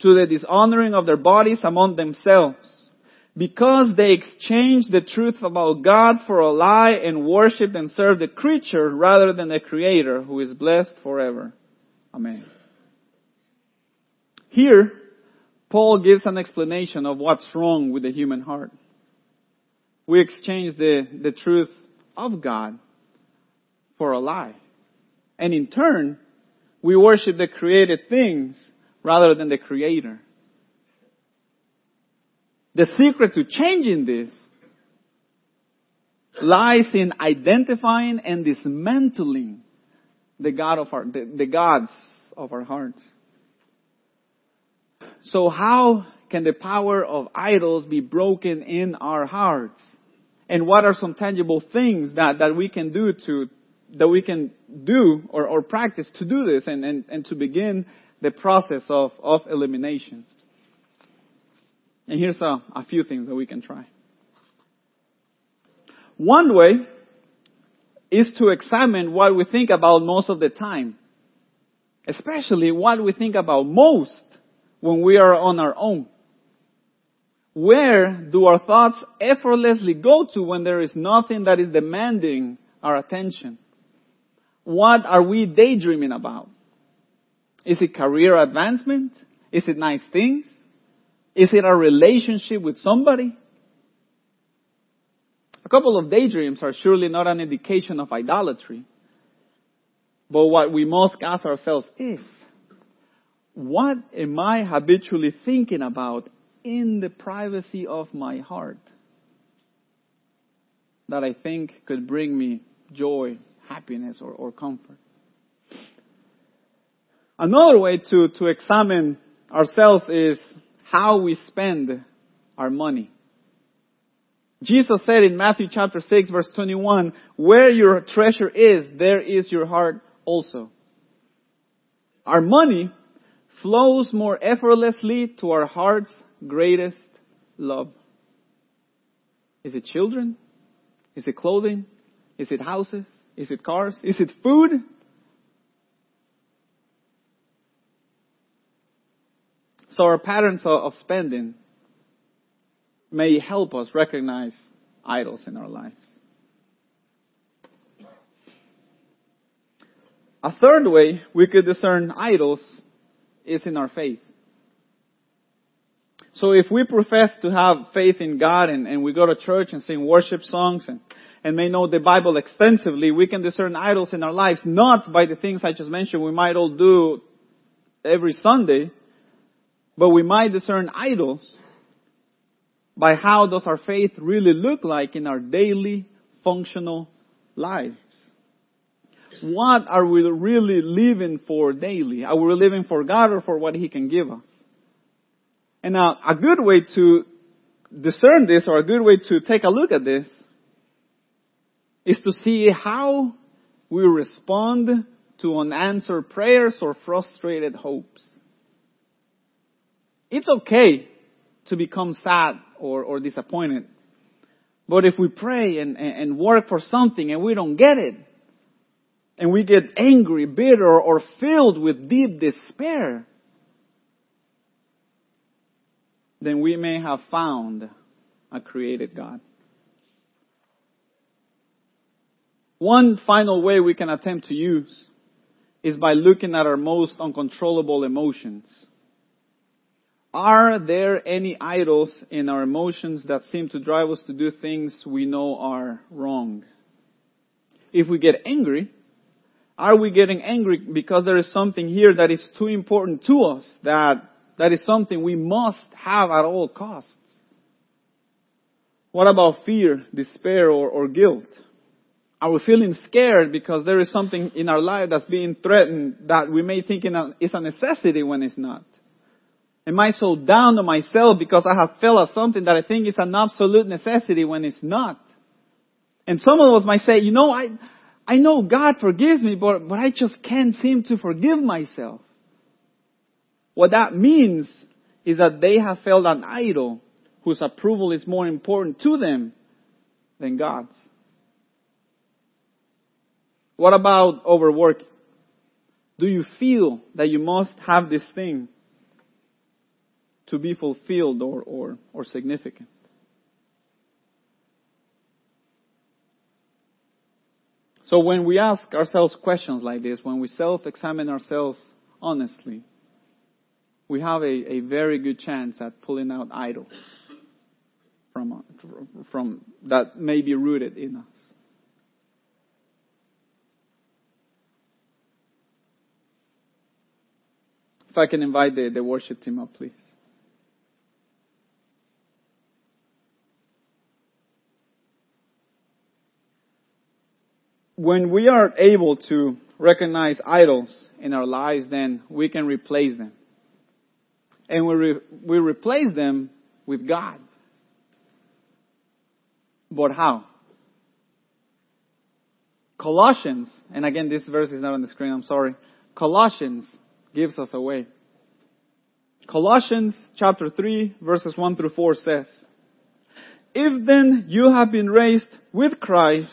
to 0.00 0.14
the 0.14 0.26
dishonoring 0.26 0.94
of 0.94 1.06
their 1.06 1.16
bodies 1.16 1.60
among 1.64 1.96
themselves, 1.96 2.56
because 3.36 3.92
they 3.96 4.12
exchanged 4.12 4.90
the 4.90 5.00
truth 5.00 5.42
about 5.42 5.82
God 5.82 6.16
for 6.26 6.40
a 6.40 6.52
lie 6.52 6.90
and 6.90 7.26
worshiped 7.26 7.76
and 7.76 7.90
served 7.90 8.20
the 8.20 8.28
creature 8.28 8.88
rather 8.88 9.32
than 9.32 9.48
the 9.48 9.60
Creator 9.60 10.22
who 10.22 10.40
is 10.40 10.52
blessed 10.54 10.94
forever. 11.02 11.52
Amen. 12.12 12.44
Here, 14.48 14.92
Paul 15.70 16.02
gives 16.02 16.24
an 16.26 16.38
explanation 16.38 17.06
of 17.06 17.18
what's 17.18 17.46
wrong 17.54 17.92
with 17.92 18.02
the 18.02 18.10
human 18.10 18.40
heart. 18.40 18.72
We 20.06 20.20
exchange 20.20 20.78
the, 20.78 21.06
the 21.22 21.32
truth 21.32 21.70
of 22.16 22.40
God 22.40 22.78
for 23.98 24.12
a 24.12 24.18
lie. 24.18 24.54
And 25.38 25.52
in 25.52 25.66
turn, 25.66 26.18
we 26.82 26.96
worship 26.96 27.36
the 27.36 27.46
created 27.46 28.08
things 28.08 28.56
rather 29.02 29.34
than 29.34 29.48
the 29.48 29.58
creator. 29.58 30.20
The 32.74 32.86
secret 32.96 33.34
to 33.34 33.44
changing 33.44 34.04
this 34.06 34.30
lies 36.40 36.86
in 36.94 37.12
identifying 37.20 38.20
and 38.24 38.44
dismantling 38.44 39.62
the 40.38 40.52
God 40.52 40.78
of 40.78 40.92
our, 40.92 41.04
the, 41.04 41.28
the 41.36 41.46
gods 41.46 41.90
of 42.36 42.52
our 42.52 42.62
hearts. 42.62 43.02
So 45.24 45.48
how 45.48 46.06
can 46.30 46.44
the 46.44 46.52
power 46.52 47.04
of 47.04 47.28
idols 47.34 47.84
be 47.84 48.00
broken 48.00 48.62
in 48.62 48.94
our 48.94 49.26
hearts? 49.26 49.80
And 50.48 50.66
what 50.66 50.84
are 50.84 50.94
some 50.94 51.14
tangible 51.14 51.62
things 51.72 52.14
that, 52.14 52.38
that 52.38 52.56
we 52.56 52.68
can 52.68 52.92
do 52.92 53.12
to, 53.26 53.48
that 53.96 54.08
we 54.08 54.22
can 54.22 54.52
do 54.84 55.22
or, 55.30 55.46
or 55.46 55.62
practice 55.62 56.10
to 56.18 56.24
do 56.24 56.44
this 56.44 56.64
and, 56.66 56.84
and, 56.84 57.04
and 57.08 57.24
to 57.26 57.34
begin 57.34 57.86
the 58.20 58.30
process 58.30 58.82
of, 58.88 59.12
of 59.22 59.42
elimination. 59.50 60.24
And 62.06 62.18
here's 62.18 62.40
a, 62.40 62.62
a 62.74 62.84
few 62.84 63.04
things 63.04 63.28
that 63.28 63.34
we 63.34 63.46
can 63.46 63.62
try. 63.62 63.86
One 66.16 66.54
way 66.54 66.86
is 68.10 68.32
to 68.38 68.48
examine 68.48 69.12
what 69.12 69.36
we 69.36 69.44
think 69.44 69.70
about 69.70 70.02
most 70.02 70.30
of 70.30 70.40
the 70.40 70.48
time. 70.48 70.96
Especially 72.06 72.72
what 72.72 73.02
we 73.02 73.12
think 73.12 73.34
about 73.34 73.64
most 73.64 74.24
when 74.80 75.02
we 75.02 75.18
are 75.18 75.34
on 75.34 75.60
our 75.60 75.74
own. 75.76 76.08
Where 77.52 78.12
do 78.12 78.46
our 78.46 78.58
thoughts 78.58 79.04
effortlessly 79.20 79.94
go 79.94 80.26
to 80.32 80.42
when 80.42 80.64
there 80.64 80.80
is 80.80 80.92
nothing 80.94 81.44
that 81.44 81.60
is 81.60 81.68
demanding 81.68 82.56
our 82.82 82.96
attention? 82.96 83.58
What 84.64 85.04
are 85.04 85.22
we 85.22 85.46
daydreaming 85.46 86.12
about? 86.12 86.48
Is 87.68 87.82
it 87.82 87.94
career 87.94 88.34
advancement? 88.34 89.12
Is 89.52 89.68
it 89.68 89.76
nice 89.76 90.00
things? 90.10 90.46
Is 91.34 91.50
it 91.52 91.66
a 91.66 91.76
relationship 91.76 92.62
with 92.62 92.78
somebody? 92.78 93.36
A 95.66 95.68
couple 95.68 95.98
of 95.98 96.10
daydreams 96.10 96.62
are 96.62 96.72
surely 96.72 97.08
not 97.08 97.26
an 97.26 97.42
indication 97.42 98.00
of 98.00 98.10
idolatry. 98.10 98.84
But 100.30 100.46
what 100.46 100.72
we 100.72 100.86
must 100.86 101.16
ask 101.22 101.44
ourselves 101.44 101.86
is, 101.98 102.20
what 103.52 103.98
am 104.16 104.38
I 104.40 104.64
habitually 104.64 105.34
thinking 105.44 105.82
about 105.82 106.30
in 106.64 107.00
the 107.00 107.10
privacy 107.10 107.86
of 107.86 108.14
my 108.14 108.38
heart 108.38 108.78
that 111.10 111.22
I 111.22 111.34
think 111.34 111.82
could 111.84 112.06
bring 112.06 112.36
me 112.36 112.62
joy, 112.94 113.36
happiness, 113.68 114.20
or, 114.22 114.30
or 114.30 114.52
comfort? 114.52 114.96
Another 117.38 117.78
way 117.78 117.98
to, 117.98 118.28
to 118.28 118.46
examine 118.46 119.18
ourselves 119.50 120.08
is 120.08 120.38
how 120.90 121.20
we 121.20 121.36
spend 121.46 122.04
our 122.56 122.70
money. 122.70 123.10
Jesus 124.62 125.00
said 125.06 125.22
in 125.22 125.36
Matthew 125.36 125.68
chapter 125.70 126.00
6 126.00 126.30
verse 126.30 126.50
21, 126.54 127.12
where 127.36 127.68
your 127.70 128.00
treasure 128.00 128.48
is, 128.48 128.86
there 128.98 129.20
is 129.20 129.52
your 129.52 129.66
heart 129.66 130.02
also. 130.24 130.70
Our 132.26 132.40
money 132.40 132.92
flows 133.62 134.12
more 134.12 134.38
effortlessly 134.42 135.28
to 135.40 135.52
our 135.52 135.66
heart's 135.66 136.12
greatest 136.44 136.98
love. 137.56 137.92
Is 139.62 139.74
it 139.74 139.84
children? 139.84 140.36
Is 141.14 141.28
it 141.28 141.36
clothing? 141.36 141.86
Is 142.36 142.50
it 142.50 142.60
houses? 142.60 143.04
Is 143.36 143.50
it 143.50 143.62
cars? 143.62 143.96
Is 144.02 144.20
it 144.20 144.32
food? 144.42 144.82
So 149.90 150.04
our 150.04 150.18
patterns 150.18 150.62
of 150.64 150.94
spending 150.94 151.54
may 153.10 153.38
help 153.38 153.74
us 153.74 153.88
recognize 153.94 154.54
idols 155.04 155.42
in 155.46 155.56
our 155.56 155.68
lives. 155.68 155.94
A 160.42 160.52
third 160.52 160.86
way 160.86 161.22
we 161.34 161.46
could 161.46 161.64
discern 161.64 162.12
idols 162.12 162.64
is 163.44 163.66
in 163.66 163.76
our 163.76 163.88
faith. 163.88 164.20
So 166.34 166.52
if 166.52 166.70
we 166.70 166.84
profess 166.84 167.32
to 167.42 167.50
have 167.50 167.76
faith 167.92 168.20
in 168.20 168.38
God 168.38 168.68
and, 168.70 168.86
and 168.86 169.02
we 169.02 169.12
go 169.12 169.26
to 169.26 169.34
church 169.34 169.70
and 169.72 169.82
sing 169.82 170.06
worship 170.06 170.42
songs 170.44 170.84
and, 170.86 171.00
and 171.42 171.56
may 171.56 171.68
know 171.68 171.88
the 171.88 171.98
Bible 171.98 172.36
extensively, 172.36 173.10
we 173.10 173.26
can 173.26 173.42
discern 173.42 173.74
idols 173.74 174.12
in 174.12 174.22
our 174.22 174.32
lives 174.32 174.60
not 174.64 175.12
by 175.12 175.26
the 175.26 175.34
things 175.34 175.62
I 175.64 175.72
just 175.72 175.90
mentioned 175.90 176.22
we 176.22 176.30
might 176.30 176.54
all 176.54 176.76
do 176.76 177.22
every 178.04 178.34
Sunday, 178.34 178.92
but 179.98 180.10
we 180.10 180.22
might 180.22 180.52
discern 180.52 180.88
idols 180.94 181.44
by 182.96 183.16
how 183.16 183.48
does 183.48 183.66
our 183.66 183.78
faith 183.78 184.12
really 184.16 184.52
look 184.52 184.84
like 184.84 185.16
in 185.16 185.26
our 185.26 185.40
daily 185.40 186.08
functional 186.44 187.10
lives. 187.56 187.96
What 189.42 189.88
are 189.88 190.06
we 190.06 190.22
really 190.22 190.82
living 190.82 191.40
for 191.46 191.72
daily? 191.72 192.24
Are 192.24 192.36
we 192.36 192.54
living 192.54 192.84
for 192.84 193.02
God 193.02 193.32
or 193.32 193.40
for 193.40 193.58
what 193.58 193.74
He 193.74 193.88
can 193.88 194.08
give 194.08 194.30
us? 194.30 194.44
And 195.82 195.94
now, 195.94 196.18
a 196.26 196.36
good 196.36 196.60
way 196.60 196.82
to 196.94 197.24
discern 198.00 198.46
this 198.46 198.68
or 198.68 198.78
a 198.78 198.84
good 198.84 199.02
way 199.02 199.16
to 199.28 199.40
take 199.40 199.64
a 199.64 199.70
look 199.70 199.90
at 199.90 200.04
this 200.04 200.28
is 202.04 202.20
to 202.22 202.32
see 202.44 202.68
how 202.70 203.34
we 203.90 204.02
respond 204.02 205.06
to 205.42 205.58
unanswered 205.58 206.30
prayers 206.30 206.78
or 206.80 206.96
frustrated 207.04 207.74
hopes. 207.74 208.22
It's 210.30 210.48
okay 210.48 211.08
to 211.66 211.76
become 211.76 212.14
sad 212.22 212.56
or, 212.78 213.02
or 213.02 213.20
disappointed. 213.20 213.86
But 214.88 215.04
if 215.04 215.18
we 215.18 215.28
pray 215.28 215.78
and, 215.78 215.96
and 215.96 216.38
work 216.38 216.68
for 216.68 216.80
something 216.80 217.30
and 217.30 217.42
we 217.42 217.54
don't 217.54 217.76
get 217.76 217.98
it, 217.98 218.14
and 219.38 219.52
we 219.52 219.62
get 219.62 219.92
angry, 219.96 220.46
bitter, 220.46 221.00
or 221.00 221.22
filled 221.38 221.78
with 221.78 222.08
deep 222.08 222.40
despair, 222.40 223.24
then 226.40 226.60
we 226.60 226.76
may 226.76 227.00
have 227.00 227.20
found 227.30 227.88
a 228.50 228.60
created 228.60 229.14
God. 229.14 229.40
One 232.78 233.20
final 233.26 233.62
way 233.62 233.80
we 233.80 233.94
can 233.94 234.08
attempt 234.08 234.48
to 234.48 234.54
use 234.54 235.06
is 235.82 235.96
by 235.96 236.14
looking 236.14 236.54
at 236.54 236.66
our 236.66 236.76
most 236.76 237.14
uncontrollable 237.20 238.04
emotions. 238.04 238.64
Are 240.32 240.78
there 240.78 241.26
any 241.26 241.56
idols 241.58 242.12
in 242.30 242.48
our 242.48 242.62
emotions 242.62 243.24
that 243.28 243.44
seem 243.44 243.70
to 243.70 243.80
drive 243.80 244.10
us 244.10 244.22
to 244.26 244.34
do 244.34 244.50
things 244.50 245.02
we 245.06 245.24
know 245.24 245.58
are 245.58 246.00
wrong? 246.10 246.64
If 247.92 248.08
we 248.08 248.18
get 248.18 248.42
angry, 248.44 248.90
are 249.78 249.96
we 249.96 250.10
getting 250.10 250.42
angry 250.42 250.78
because 250.78 251.24
there 251.24 251.38
is 251.38 251.50
something 251.52 251.88
here 251.88 252.14
that 252.16 252.30
is 252.30 252.46
too 252.58 252.66
important 252.66 253.24
to 253.26 253.44
us 253.44 253.66
that 253.84 254.22
that 254.58 254.72
is 254.72 254.84
something 254.84 255.22
we 255.22 255.36
must 255.36 255.86
have 255.94 256.30
at 256.30 256.44
all 256.44 256.68
costs? 256.68 257.12
What 259.12 259.28
about 259.28 259.64
fear, 259.64 260.04
despair, 260.14 260.70
or, 260.70 260.90
or 260.90 261.08
guilt? 261.08 261.46
Are 262.40 262.52
we 262.52 262.60
feeling 262.64 262.94
scared 263.06 263.50
because 263.50 263.84
there 263.84 263.98
is 263.98 264.12
something 264.12 264.52
in 264.54 264.68
our 264.68 264.80
life 264.80 265.08
that's 265.10 265.24
being 265.24 265.54
threatened 265.54 266.16
that 266.26 266.50
we 266.50 266.60
may 266.62 266.82
think 266.82 267.04
is 267.40 267.54
a 267.54 267.60
necessity 267.60 268.22
when 268.22 268.42
it's 268.42 268.58
not? 268.58 268.84
Am 269.88 269.98
I 269.98 270.10
so 270.10 270.36
down 270.36 270.78
on 270.78 270.84
myself 270.84 271.38
because 271.38 271.66
I 271.66 271.74
have 271.74 271.98
felt 271.98 272.34
something 272.34 272.64
that 272.64 272.76
I 272.76 272.82
think 272.82 273.08
is 273.08 273.14
an 273.16 273.34
absolute 273.34 273.86
necessity 273.86 274.44
when 274.44 274.66
it's 274.66 274.82
not? 274.82 275.18
And 276.26 276.38
some 276.42 276.60
of 276.60 276.74
us 276.74 276.84
might 276.86 277.00
say, 277.00 277.20
you 277.20 277.30
know, 277.30 277.50
I, 277.50 277.68
I 278.26 278.36
know 278.36 278.60
God 278.60 278.96
forgives 279.00 279.42
me, 279.42 279.54
but, 279.54 279.88
but 279.88 279.98
I 279.98 280.10
just 280.10 280.42
can't 280.42 280.74
seem 280.74 281.04
to 281.04 281.16
forgive 281.16 281.58
myself. 281.58 282.20
What 283.72 283.92
that 283.92 284.14
means 284.14 284.70
is 285.24 285.38
that 285.38 285.62
they 285.62 285.78
have 285.78 286.00
felt 286.00 286.26
an 286.26 286.44
idol 286.44 287.00
whose 287.42 287.62
approval 287.62 288.12
is 288.12 288.26
more 288.26 288.46
important 288.46 289.00
to 289.00 289.16
them 289.16 289.54
than 290.38 290.58
God's. 290.58 290.92
What 293.76 293.94
about 293.94 294.44
overwork? 294.44 294.98
Do 296.18 296.26
you 296.26 296.44
feel 296.58 297.00
that 297.14 297.30
you 297.30 297.38
must 297.38 297.72
have 297.86 298.10
this 298.10 298.24
thing 298.34 298.68
to 300.48 300.58
be 300.58 300.74
fulfilled 300.74 301.42
or, 301.42 301.62
or, 301.62 301.98
or 302.12 302.24
significant. 302.24 302.88
So 308.04 308.20
when 308.20 308.46
we 308.46 308.58
ask 308.58 308.94
ourselves 308.94 309.36
questions 309.42 309.82
like 309.82 310.02
this, 310.02 310.20
when 310.22 310.40
we 310.40 310.48
self-examine 310.48 311.28
ourselves 311.28 311.78
honestly, 312.22 312.82
we 314.08 314.22
have 314.22 314.42
a, 314.42 314.46
a 314.46 314.80
very 314.80 315.18
good 315.18 315.38
chance 315.38 315.78
at 315.80 316.00
pulling 316.00 316.30
out 316.30 316.48
idols 316.50 316.92
from, 318.32 318.64
from 319.30 319.60
that 319.84 320.18
may 320.18 320.40
be 320.40 320.54
rooted 320.54 320.96
in 320.96 321.16
us. 321.16 321.24
If 328.08 328.16
I 328.16 328.26
can 328.26 328.42
invite 328.42 328.74
the, 328.74 328.88
the 328.88 329.04
worship 329.04 329.42
team 329.42 329.58
up, 329.58 329.74
please. 329.74 329.92
When 337.98 338.30
we 338.30 338.46
are 338.46 338.72
able 338.78 339.16
to 339.16 339.56
recognize 339.76 340.40
idols 340.46 340.88
in 341.20 341.34
our 341.34 341.44
lives, 341.44 341.86
then 341.90 342.22
we 342.28 342.48
can 342.48 342.64
replace 342.64 343.18
them. 343.18 343.32
And 344.68 344.86
we, 344.86 344.94
re- 344.94 345.20
we 345.44 345.58
replace 345.58 346.14
them 346.14 346.50
with 346.86 347.08
God. 347.08 347.40
But 349.90 350.12
how? 350.12 350.44
Colossians, 352.98 353.68
and 353.92 354.04
again 354.04 354.28
this 354.28 354.46
verse 354.48 354.70
is 354.70 354.80
not 354.80 354.94
on 354.94 355.02
the 355.02 355.08
screen, 355.08 355.32
I'm 355.32 355.42
sorry. 355.42 355.74
Colossians 356.14 356.84
gives 357.34 357.58
us 357.58 357.70
a 357.72 357.80
way. 357.80 358.06
Colossians 359.48 360.16
chapter 360.36 360.70
3 360.70 361.16
verses 361.20 361.56
1 361.56 361.74
through 361.74 361.90
4 361.90 362.14
says, 362.14 362.46
If 363.74 364.06
then 364.06 364.44
you 364.46 364.72
have 364.72 364.92
been 364.92 365.10
raised 365.10 365.46
with 365.72 365.98
Christ, 365.98 366.52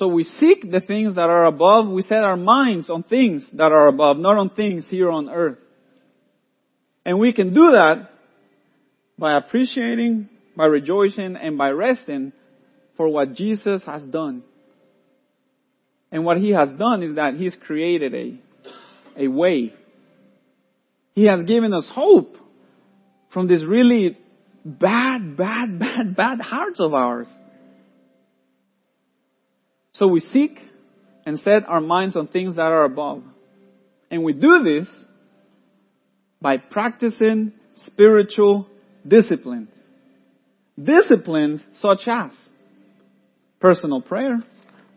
So 0.00 0.08
we 0.08 0.24
seek 0.24 0.62
the 0.62 0.80
things 0.80 1.16
that 1.16 1.28
are 1.28 1.44
above. 1.44 1.86
We 1.86 2.00
set 2.00 2.24
our 2.24 2.34
minds 2.34 2.88
on 2.88 3.02
things 3.02 3.46
that 3.52 3.70
are 3.70 3.86
above, 3.86 4.16
not 4.16 4.38
on 4.38 4.48
things 4.48 4.86
here 4.88 5.10
on 5.10 5.28
earth. 5.28 5.58
And 7.04 7.18
we 7.18 7.34
can 7.34 7.52
do 7.52 7.72
that 7.72 8.08
by 9.18 9.36
appreciating, 9.36 10.30
by 10.56 10.64
rejoicing, 10.64 11.36
and 11.36 11.58
by 11.58 11.68
resting 11.68 12.32
for 12.96 13.10
what 13.10 13.34
Jesus 13.34 13.82
has 13.84 14.02
done. 14.04 14.42
And 16.10 16.24
what 16.24 16.38
He 16.38 16.52
has 16.52 16.70
done 16.78 17.02
is 17.02 17.16
that 17.16 17.34
He's 17.34 17.54
created 17.66 18.14
a, 18.14 18.40
a 19.24 19.28
way. 19.28 19.74
He 21.12 21.26
has 21.26 21.44
given 21.44 21.74
us 21.74 21.86
hope 21.92 22.38
from 23.34 23.48
these 23.48 23.66
really 23.66 24.16
bad, 24.64 25.36
bad, 25.36 25.78
bad, 25.78 26.16
bad 26.16 26.40
hearts 26.40 26.80
of 26.80 26.94
ours. 26.94 27.28
So 29.92 30.06
we 30.08 30.20
seek 30.20 30.58
and 31.26 31.38
set 31.38 31.68
our 31.68 31.80
minds 31.80 32.16
on 32.16 32.28
things 32.28 32.56
that 32.56 32.62
are 32.62 32.84
above. 32.84 33.22
And 34.10 34.24
we 34.24 34.32
do 34.32 34.62
this 34.62 34.88
by 36.40 36.56
practicing 36.56 37.52
spiritual 37.86 38.66
disciplines. 39.06 39.70
Disciplines 40.82 41.62
such 41.74 42.00
as 42.06 42.30
personal 43.60 44.00
prayer, 44.00 44.42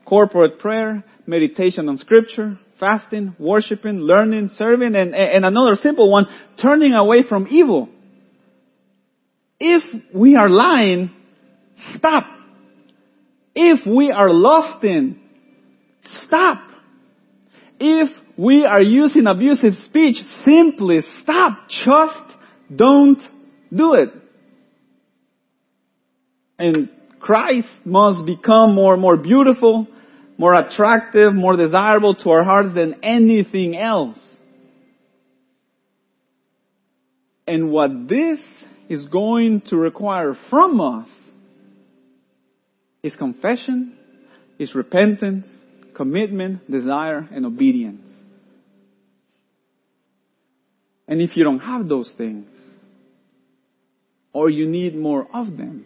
corporate 0.06 0.60
prayer, 0.60 1.04
meditation 1.28 1.90
on 1.90 1.98
scripture, 1.98 2.58
fasting, 2.80 3.36
worshiping, 3.38 4.00
learning, 4.00 4.50
serving, 4.56 4.96
and, 4.96 5.14
and 5.14 5.46
another 5.46 5.76
simple 5.76 6.10
one, 6.10 6.26
turning 6.62 6.94
away 6.94 7.24
from 7.28 7.48
evil. 7.50 7.90
If 9.60 9.84
we 10.14 10.36
are 10.36 10.50
lying, 10.50 11.12
stop. 11.96 12.24
If 13.56 13.86
we 13.86 14.12
are 14.12 14.32
lusting, 14.32 15.20
stop. 16.26 16.60
If 17.80 18.10
we 18.38 18.66
are 18.66 18.82
using 18.82 19.28
abusive 19.28 19.74
speech, 19.86 20.16
simply 20.44 21.00
stop. 21.22 21.68
Just 21.70 22.38
don't 22.76 23.22
do 23.74 23.94
it. 23.94 24.10
And 26.58 26.90
Christ 27.20 27.68
must 27.86 28.26
become 28.26 28.74
more, 28.74 28.94
and 28.94 29.02
more 29.02 29.18
beautiful, 29.18 29.88
more 30.38 30.54
attractive, 30.54 31.34
more 31.34 31.56
desirable 31.56 32.16
to 32.16 32.30
our 32.32 32.44
hearts 32.44 32.74
than 32.74 33.04
anything 33.04 33.78
else. 33.78 34.20
And 37.48 37.72
what 37.72 38.08
this 38.08 38.40
is 38.90 39.06
going 39.08 39.62
to 39.68 39.78
require 39.78 40.36
from 40.50 40.82
us 40.82 41.08
is 43.04 43.16
confession, 43.18 43.98
is 44.58 44.74
repentance, 44.74 45.46
commitment, 45.96 46.70
desire, 46.72 47.28
and 47.32 47.46
obedience. 47.46 48.08
And 51.08 51.22
if 51.22 51.36
you 51.36 51.44
don't 51.44 51.60
have 51.60 51.90
those 51.90 52.12
things, 52.18 52.48
or 54.32 54.50
you 54.50 54.66
need 54.66 54.96
more 54.96 55.28
of 55.34 55.58
them, 55.58 55.86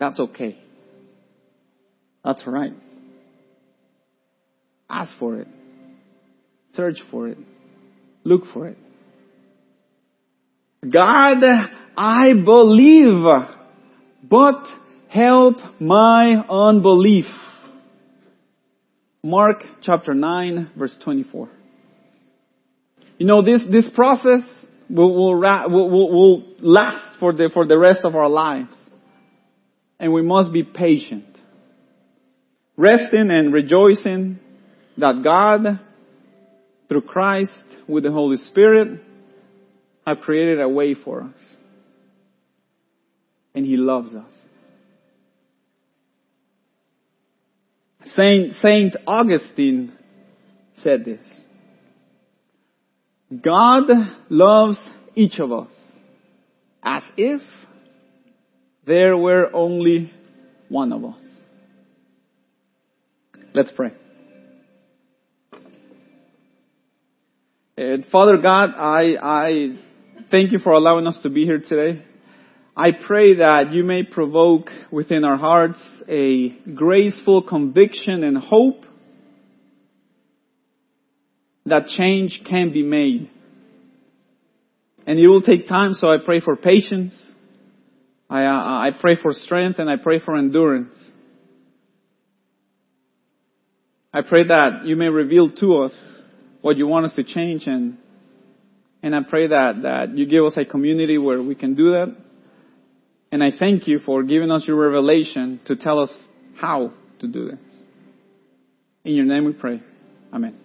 that's 0.00 0.18
okay. 0.18 0.58
That's 2.24 2.42
right. 2.46 2.72
Ask 4.90 5.12
for 5.18 5.36
it. 5.36 5.48
Search 6.74 6.96
for 7.10 7.28
it. 7.28 7.38
Look 8.24 8.42
for 8.52 8.68
it. 8.68 8.78
God, 10.90 11.38
I 11.96 12.32
believe, 12.32 13.24
but 14.28 14.64
help 15.08 15.56
my 15.80 16.34
unbelief. 16.48 17.26
Mark 19.22 19.62
chapter 19.82 20.14
9 20.14 20.72
verse 20.76 20.96
24. 21.02 21.48
You 23.18 23.26
know, 23.26 23.42
this, 23.42 23.64
this 23.70 23.88
process 23.94 24.42
will, 24.90 25.14
will, 25.14 25.40
will, 25.70 26.12
will 26.12 26.44
last 26.60 27.18
for 27.18 27.32
the, 27.32 27.50
for 27.52 27.66
the 27.66 27.78
rest 27.78 28.00
of 28.04 28.14
our 28.14 28.28
lives. 28.28 28.76
And 29.98 30.12
we 30.12 30.22
must 30.22 30.52
be 30.52 30.62
patient. 30.62 31.24
Resting 32.76 33.30
and 33.30 33.54
rejoicing 33.54 34.38
that 34.98 35.22
God, 35.24 35.80
through 36.88 37.02
Christ, 37.02 37.62
with 37.88 38.04
the 38.04 38.12
Holy 38.12 38.36
Spirit, 38.36 39.00
have 40.06 40.20
created 40.20 40.60
a 40.60 40.68
way 40.68 40.94
for 40.94 41.22
us. 41.22 41.56
And 43.56 43.66
He 43.66 43.76
loves 43.76 44.14
us. 44.14 44.32
Saint, 48.14 48.52
Saint 48.54 48.96
Augustine 49.06 49.92
said 50.76 51.04
this. 51.04 51.26
God 53.42 53.84
loves 54.28 54.78
each 55.14 55.40
of 55.40 55.50
us 55.50 55.72
as 56.82 57.02
if 57.16 57.40
there 58.86 59.16
were 59.16 59.50
only 59.52 60.12
one 60.68 60.92
of 60.92 61.04
us. 61.04 61.24
Let's 63.52 63.72
pray. 63.72 63.92
And 67.76 68.06
Father 68.06 68.36
God, 68.36 68.70
I, 68.76 69.16
I 69.20 69.78
thank 70.30 70.52
you 70.52 70.58
for 70.58 70.72
allowing 70.72 71.06
us 71.06 71.18
to 71.24 71.30
be 71.30 71.44
here 71.44 71.58
today. 71.58 72.02
I 72.78 72.90
pray 72.92 73.36
that 73.36 73.72
you 73.72 73.84
may 73.84 74.02
provoke 74.02 74.68
within 74.90 75.24
our 75.24 75.38
hearts 75.38 75.80
a 76.06 76.50
graceful 76.74 77.40
conviction 77.40 78.22
and 78.22 78.36
hope 78.36 78.84
that 81.64 81.86
change 81.86 82.42
can 82.46 82.74
be 82.74 82.82
made. 82.82 83.30
And 85.06 85.18
it 85.18 85.26
will 85.26 85.40
take 85.40 85.66
time, 85.66 85.94
so 85.94 86.08
I 86.08 86.18
pray 86.22 86.40
for 86.40 86.54
patience. 86.54 87.14
I, 88.28 88.44
uh, 88.44 88.50
I 88.52 88.90
pray 89.00 89.16
for 89.16 89.32
strength 89.32 89.78
and 89.78 89.88
I 89.88 89.96
pray 89.96 90.20
for 90.20 90.36
endurance. 90.36 90.96
I 94.12 94.20
pray 94.20 94.48
that 94.48 94.84
you 94.84 94.96
may 94.96 95.08
reveal 95.08 95.50
to 95.50 95.84
us 95.84 95.92
what 96.60 96.76
you 96.76 96.86
want 96.86 97.06
us 97.06 97.14
to 97.14 97.24
change 97.24 97.66
and, 97.66 97.96
and 99.02 99.14
I 99.14 99.20
pray 99.22 99.46
that, 99.46 99.82
that 99.82 100.16
you 100.18 100.26
give 100.26 100.44
us 100.44 100.58
a 100.58 100.64
community 100.66 101.16
where 101.16 101.42
we 101.42 101.54
can 101.54 101.74
do 101.74 101.92
that. 101.92 102.25
And 103.36 103.44
I 103.44 103.50
thank 103.50 103.86
you 103.86 103.98
for 103.98 104.22
giving 104.22 104.50
us 104.50 104.64
your 104.66 104.76
revelation 104.76 105.60
to 105.66 105.76
tell 105.76 106.00
us 106.00 106.10
how 106.56 106.94
to 107.18 107.28
do 107.28 107.50
this. 107.50 107.58
In 109.04 109.12
your 109.12 109.26
name 109.26 109.44
we 109.44 109.52
pray. 109.52 109.82
Amen. 110.32 110.56